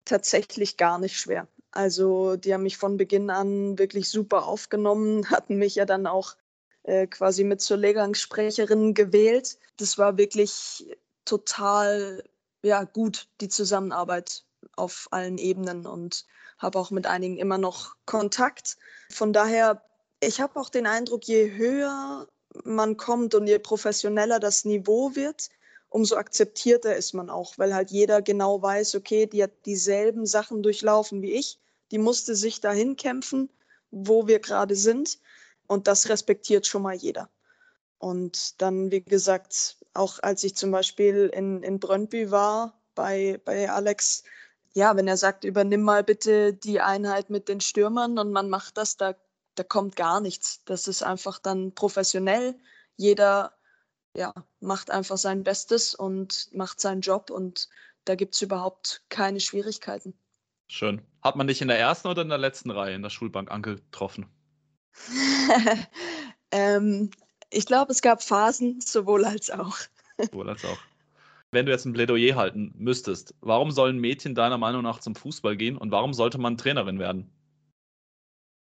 Tatsächlich 0.06 0.78
gar 0.78 0.98
nicht 0.98 1.20
schwer. 1.20 1.48
Also 1.74 2.36
die 2.36 2.54
haben 2.54 2.64
mich 2.64 2.78
von 2.78 2.98
Beginn 2.98 3.30
an 3.30 3.80
wirklich 3.80 4.10
super 4.10 4.46
aufgenommen, 4.46 5.28
hatten 5.30 5.58
mich 5.58 5.76
ja 5.76 5.86
dann 5.86 6.08
auch 6.08 6.36
äh, 6.84 7.08
quasi 7.08 7.44
mit 7.44 7.62
zur 7.62 7.78
Lehrgangssprecherin 7.78 8.94
gewählt. 8.94 9.58
Das 9.78 9.98
war 9.98 10.18
wirklich 10.18 10.86
total 11.26 12.24
ja, 12.64 12.84
gut, 12.84 13.28
die 13.42 13.50
Zusammenarbeit 13.50 14.44
auf 14.76 15.08
allen 15.12 15.38
Ebenen 15.38 15.86
und 15.86 16.26
habe 16.58 16.80
auch 16.80 16.92
mit 16.92 17.08
einigen 17.08 17.38
immer 17.38 17.58
noch 17.58 17.96
Kontakt. 18.06 18.78
Von 19.10 19.34
daher, 19.34 19.84
ich 20.22 20.40
habe 20.40 20.60
auch 20.60 20.70
den 20.70 20.88
Eindruck, 20.88 21.26
je 21.26 21.52
höher 21.52 22.28
man 22.64 22.98
kommt 22.98 23.36
und 23.36 23.48
je 23.48 23.60
professioneller 23.60 24.40
das 24.40 24.64
Niveau 24.64 25.16
wird, 25.16 25.50
umso 25.94 26.16
akzeptierter 26.16 26.96
ist 26.96 27.14
man 27.14 27.30
auch, 27.30 27.58
weil 27.58 27.74
halt 27.74 27.92
jeder 27.92 28.22
genau 28.22 28.62
weiß, 28.62 28.96
okay, 28.96 29.28
die 29.28 29.44
hat 29.44 29.66
dieselben 29.66 30.26
Sachen 30.26 30.64
durchlaufen 30.64 31.22
wie 31.22 31.34
ich 31.34 31.60
die 31.94 32.00
musste 32.00 32.36
sich 32.36 32.60
dahin 32.60 32.96
kämpfen, 32.96 33.50
wo 33.92 34.26
wir 34.26 34.40
gerade 34.40 34.76
sind. 34.76 35.20
Und 35.68 35.88
das 35.88 36.10
respektiert 36.10 36.66
schon 36.66 36.82
mal 36.82 36.96
jeder. 36.96 37.30
Und 38.00 38.60
dann, 38.62 38.92
wie 38.92 39.04
gesagt, 39.04 39.78
auch 39.94 40.18
als 40.24 40.44
ich 40.44 40.56
zum 40.56 40.72
Beispiel 40.72 41.30
in, 41.32 41.62
in 41.62 41.80
Brøndby 41.80 42.32
war 42.32 42.82
bei, 42.96 43.40
bei 43.46 43.70
Alex, 43.70 44.24
ja, 44.74 44.96
wenn 44.96 45.08
er 45.08 45.18
sagt, 45.18 45.44
übernimm 45.44 45.84
mal 45.84 46.04
bitte 46.04 46.54
die 46.54 46.82
Einheit 46.82 47.30
mit 47.30 47.48
den 47.48 47.62
Stürmern 47.62 48.18
und 48.18 48.32
man 48.32 48.50
macht 48.50 48.78
das, 48.78 48.98
da, 48.98 49.16
da 49.54 49.64
kommt 49.64 49.96
gar 49.96 50.20
nichts. 50.20 50.62
Das 50.66 50.88
ist 50.88 51.04
einfach 51.04 51.38
dann 51.38 51.76
professionell. 51.76 52.56
Jeder 52.98 53.54
ja, 54.16 54.34
macht 54.60 54.92
einfach 54.92 55.18
sein 55.18 55.44
Bestes 55.44 55.96
und 55.96 56.50
macht 56.54 56.80
seinen 56.80 57.02
Job 57.02 57.30
und 57.30 57.70
da 58.06 58.16
gibt 58.16 58.36
es 58.36 58.42
überhaupt 58.42 59.04
keine 59.10 59.40
Schwierigkeiten. 59.40 60.14
Schön. 60.68 61.02
Hat 61.22 61.36
man 61.36 61.48
dich 61.48 61.62
in 61.62 61.68
der 61.68 61.80
ersten 61.80 62.08
oder 62.08 62.22
in 62.22 62.30
der 62.30 62.38
letzten 62.38 62.72
Reihe 62.72 62.96
in 62.96 63.02
der 63.02 63.10
Schulbank 63.10 63.52
angetroffen? 63.52 64.28
ähm, 66.52 67.10
ich 67.50 67.66
glaube, 67.66 67.92
es 67.92 68.02
gab 68.02 68.22
Phasen, 68.22 68.82
sowohl 68.82 69.26
als 69.26 69.52
auch. 69.52 69.78
sowohl 70.18 70.50
als 70.50 70.66
auch. 70.66 70.78
Wenn 71.52 71.66
du 71.66 71.72
jetzt 71.72 71.86
ein 71.86 71.94
Plädoyer 71.94 72.36
halten 72.36 72.74
müsstest, 72.76 73.36
warum 73.42 73.72
sollen 73.72 74.00
Mädchen 74.00 74.34
deiner 74.34 74.58
Meinung 74.58 74.82
nach 74.82 75.00
zum 75.00 75.16
Fußball 75.16 75.56
gehen 75.56 75.78
und 75.78 75.92
warum 75.92 76.14
sollte 76.14 76.40
man 76.40 76.58
Trainerin 76.58 76.98
werden? 76.98 77.30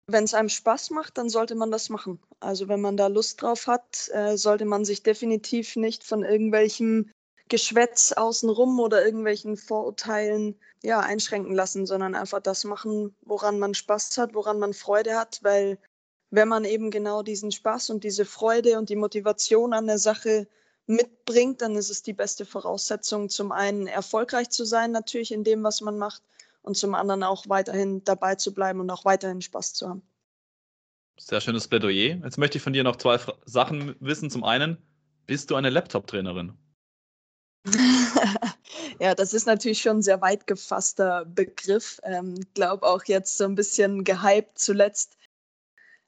Wenn 0.09 0.25
es 0.25 0.35
einem 0.35 0.49
Spaß 0.49 0.90
macht, 0.90 1.19
dann 1.19 1.29
sollte 1.29 1.57
man 1.57 1.71
das 1.71 1.88
machen. 1.88 2.21
Also 2.38 2.69
wenn 2.69 2.81
man 2.81 2.97
da 2.97 3.09
Lust 3.09 3.42
drauf 3.42 3.66
hat, 3.66 4.09
äh, 4.12 4.37
sollte 4.37 4.64
man 4.64 4.85
sich 4.85 5.03
definitiv 5.03 5.75
nicht 5.75 6.05
von 6.05 6.23
irgendwelchen 6.23 7.12
Geschwätz 7.49 8.12
außenrum 8.12 8.79
oder 8.81 9.05
irgendwelchen 9.05 9.57
Vorurteilen 9.57 10.59
ja, 10.83 11.01
einschränken 11.01 11.55
lassen, 11.55 11.87
sondern 11.87 12.14
einfach 12.14 12.40
das 12.40 12.64
machen, 12.64 13.14
woran 13.23 13.59
man 13.59 13.75
Spaß 13.75 14.19
hat, 14.19 14.35
woran 14.35 14.59
man 14.59 14.75
Freude 14.75 15.16
hat, 15.16 15.40
weil 15.42 15.79
wenn 16.31 16.49
man 16.49 16.64
eben 16.64 16.90
genau 16.90 17.23
diesen 17.23 17.53
Spaß 17.53 17.90
und 17.90 18.05
diese 18.05 18.25
Freude 18.25 18.79
und 18.79 18.88
die 18.88 18.97
Motivation 18.97 19.73
an 19.73 19.87
der 19.87 19.99
Sache 19.99 20.49
mitbringt, 20.87 21.62
dann 21.62 21.77
ist 21.77 21.90
es 21.90 22.03
die 22.03 22.12
beste 22.12 22.45
Voraussetzung, 22.45 23.29
zum 23.29 23.53
einen 23.53 23.87
erfolgreich 23.87 24.51
zu 24.51 24.64
sein, 24.64 24.90
natürlich 24.92 25.33
in 25.33 25.45
dem, 25.45 25.62
was 25.62 25.81
man 25.81 25.99
macht, 25.99 26.23
und 26.66 26.76
zum 26.76 26.94
anderen 26.94 27.22
auch 27.22 27.48
weiterhin 27.48 28.02
dabei 28.05 28.35
zu 28.35 28.52
bleiben 28.52 28.81
und 28.81 28.90
auch 28.90 29.05
weiterhin 29.05 29.40
Spaß 29.40 29.72
zu 29.74 29.88
haben. 29.88 30.02
Sehr 31.18 31.40
schönes 31.40 31.68
Plädoyer. 31.68 32.16
Jetzt 32.22 32.38
möchte 32.38 32.59
ich 32.59 32.62
von 32.62 32.72
dir 32.72 32.85
noch 32.85 32.96
zwei 32.96 33.18
Sachen 33.46 33.94
wissen. 34.00 34.31
Zum 34.31 34.44
einen, 34.44 34.76
bist 35.26 35.50
du 35.50 35.55
eine 35.55 35.70
Laptop-Trainerin? 35.70 36.59
ja, 39.00 39.14
das 39.14 39.33
ist 39.33 39.46
natürlich 39.46 39.81
schon 39.81 39.98
ein 39.98 40.02
sehr 40.02 40.20
weit 40.20 40.46
gefasster 40.46 41.24
Begriff. 41.24 42.00
Ich 42.05 42.12
ähm, 42.12 42.35
glaube 42.55 42.87
auch 42.87 43.05
jetzt 43.05 43.38
so 43.38 43.44
ein 43.44 43.55
bisschen 43.55 44.05
gehypt 44.05 44.59
zuletzt. 44.59 45.16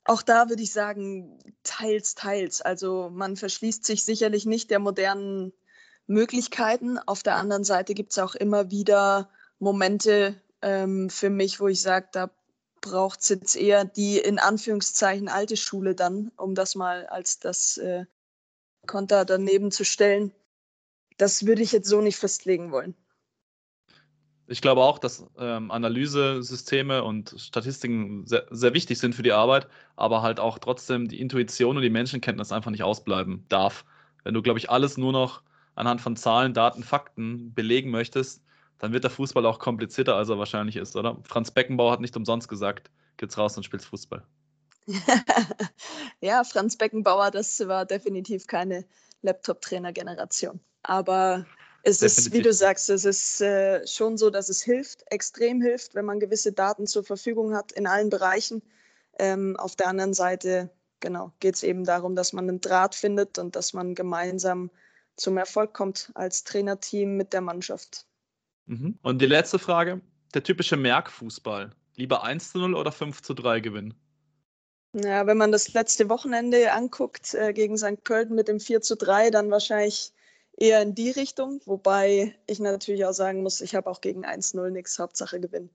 Auch 0.04 0.22
da 0.22 0.48
würde 0.48 0.62
ich 0.62 0.72
sagen, 0.72 1.38
teils, 1.62 2.14
teils. 2.14 2.62
Also 2.62 3.10
man 3.12 3.36
verschließt 3.36 3.84
sich 3.84 4.04
sicherlich 4.04 4.44
nicht 4.44 4.70
der 4.70 4.78
modernen 4.80 5.52
Möglichkeiten. 6.06 6.98
Auf 6.98 7.22
der 7.22 7.36
anderen 7.36 7.64
Seite 7.64 7.94
gibt 7.94 8.12
es 8.12 8.18
auch 8.18 8.34
immer 8.34 8.70
wieder 8.70 9.30
Momente 9.58 10.40
ähm, 10.62 11.10
für 11.10 11.30
mich, 11.30 11.60
wo 11.60 11.68
ich 11.68 11.80
sage, 11.80 12.08
da 12.12 12.30
braucht 12.80 13.20
es 13.20 13.28
jetzt 13.28 13.56
eher 13.56 13.84
die 13.84 14.18
in 14.18 14.38
Anführungszeichen 14.38 15.28
alte 15.28 15.56
Schule 15.56 15.94
dann, 15.94 16.30
um 16.36 16.54
das 16.54 16.74
mal 16.74 17.06
als 17.06 17.38
das 17.38 17.76
äh, 17.78 18.06
Konter 18.86 19.24
daneben 19.24 19.70
zu 19.70 19.84
stellen 19.84 20.32
das 21.18 21.44
würde 21.44 21.62
ich 21.62 21.72
jetzt 21.72 21.88
so 21.88 22.00
nicht 22.00 22.16
festlegen 22.16 22.72
wollen. 22.72 22.94
Ich 24.46 24.62
glaube 24.62 24.82
auch, 24.82 24.98
dass 24.98 25.26
ähm, 25.38 25.70
Analysesysteme 25.70 27.04
und 27.04 27.34
Statistiken 27.36 28.26
sehr, 28.26 28.46
sehr, 28.50 28.72
wichtig 28.72 28.98
sind 28.98 29.14
für 29.14 29.22
die 29.22 29.32
Arbeit, 29.32 29.68
aber 29.94 30.22
halt 30.22 30.40
auch 30.40 30.58
trotzdem 30.58 31.06
die 31.06 31.20
Intuition 31.20 31.76
und 31.76 31.82
die 31.82 31.90
Menschenkenntnis 31.90 32.50
einfach 32.50 32.70
nicht 32.70 32.82
ausbleiben 32.82 33.44
darf. 33.50 33.84
Wenn 34.24 34.32
du, 34.32 34.40
glaube 34.40 34.58
ich, 34.58 34.70
alles 34.70 34.96
nur 34.96 35.12
noch 35.12 35.42
anhand 35.74 36.00
von 36.00 36.16
Zahlen, 36.16 36.54
Daten, 36.54 36.82
Fakten 36.82 37.52
belegen 37.52 37.90
möchtest, 37.90 38.42
dann 38.78 38.92
wird 38.92 39.04
der 39.04 39.10
Fußball 39.10 39.44
auch 39.46 39.58
komplizierter, 39.58 40.14
als 40.16 40.28
er 40.28 40.38
wahrscheinlich 40.38 40.76
ist, 40.76 40.96
oder? 40.96 41.18
Franz 41.24 41.50
Beckenbauer 41.50 41.92
hat 41.92 42.00
nicht 42.00 42.16
umsonst 42.16 42.48
gesagt, 42.48 42.90
geht's 43.16 43.36
raus 43.38 43.56
und 43.56 43.64
spielst 43.64 43.86
Fußball. 43.86 44.22
ja, 46.20 46.44
Franz 46.44 46.76
Beckenbauer, 46.76 47.30
das 47.30 47.66
war 47.66 47.84
definitiv 47.84 48.46
keine 48.46 48.84
Laptop-Trainer-Generation. 49.22 50.60
Aber 50.82 51.44
es 51.82 51.98
Definitiv. 51.98 52.26
ist, 52.26 52.32
wie 52.32 52.42
du 52.42 52.52
sagst, 52.52 52.90
es 52.90 53.04
ist 53.04 53.40
äh, 53.40 53.86
schon 53.86 54.16
so, 54.16 54.30
dass 54.30 54.48
es 54.48 54.62
hilft, 54.62 55.04
extrem 55.10 55.60
hilft, 55.60 55.94
wenn 55.94 56.04
man 56.04 56.20
gewisse 56.20 56.52
Daten 56.52 56.86
zur 56.86 57.04
Verfügung 57.04 57.54
hat 57.54 57.72
in 57.72 57.86
allen 57.86 58.10
Bereichen. 58.10 58.62
Ähm, 59.18 59.56
auf 59.56 59.76
der 59.76 59.88
anderen 59.88 60.14
Seite, 60.14 60.70
genau, 61.00 61.32
geht 61.40 61.54
es 61.54 61.62
eben 61.62 61.84
darum, 61.84 62.16
dass 62.16 62.32
man 62.32 62.48
einen 62.48 62.60
Draht 62.60 62.94
findet 62.94 63.38
und 63.38 63.56
dass 63.56 63.72
man 63.72 63.94
gemeinsam 63.94 64.70
zum 65.16 65.36
Erfolg 65.36 65.72
kommt 65.72 66.10
als 66.14 66.44
Trainerteam 66.44 67.16
mit 67.16 67.32
der 67.32 67.40
Mannschaft. 67.40 68.06
Mhm. 68.68 68.98
Und 69.02 69.20
die 69.20 69.26
letzte 69.26 69.58
Frage: 69.58 70.00
Der 70.34 70.42
typische 70.44 70.76
Merkfußball. 70.76 71.70
Lieber 71.96 72.22
1 72.22 72.52
zu 72.52 72.58
0 72.58 72.74
oder 72.74 72.92
5 72.92 73.22
zu 73.22 73.34
3 73.34 73.60
gewinnen? 73.60 73.94
Ja, 74.94 75.26
wenn 75.26 75.36
man 75.36 75.52
das 75.52 75.72
letzte 75.74 76.08
Wochenende 76.08 76.72
anguckt 76.72 77.34
äh, 77.34 77.52
gegen 77.52 77.76
St. 77.76 78.04
Pölten 78.04 78.36
mit 78.36 78.48
dem 78.48 78.60
4 78.60 78.80
zu 78.80 78.96
3, 78.96 79.30
dann 79.30 79.50
wahrscheinlich 79.50 80.12
eher 80.56 80.80
in 80.82 80.94
die 80.94 81.10
Richtung, 81.10 81.60
wobei 81.66 82.34
ich 82.46 82.58
natürlich 82.58 83.04
auch 83.04 83.12
sagen 83.12 83.42
muss, 83.42 83.60
ich 83.60 83.74
habe 83.74 83.90
auch 83.90 84.00
gegen 84.00 84.24
1-0 84.24 84.70
nichts, 84.70 84.98
Hauptsache 84.98 85.40
gewinnen. 85.40 85.70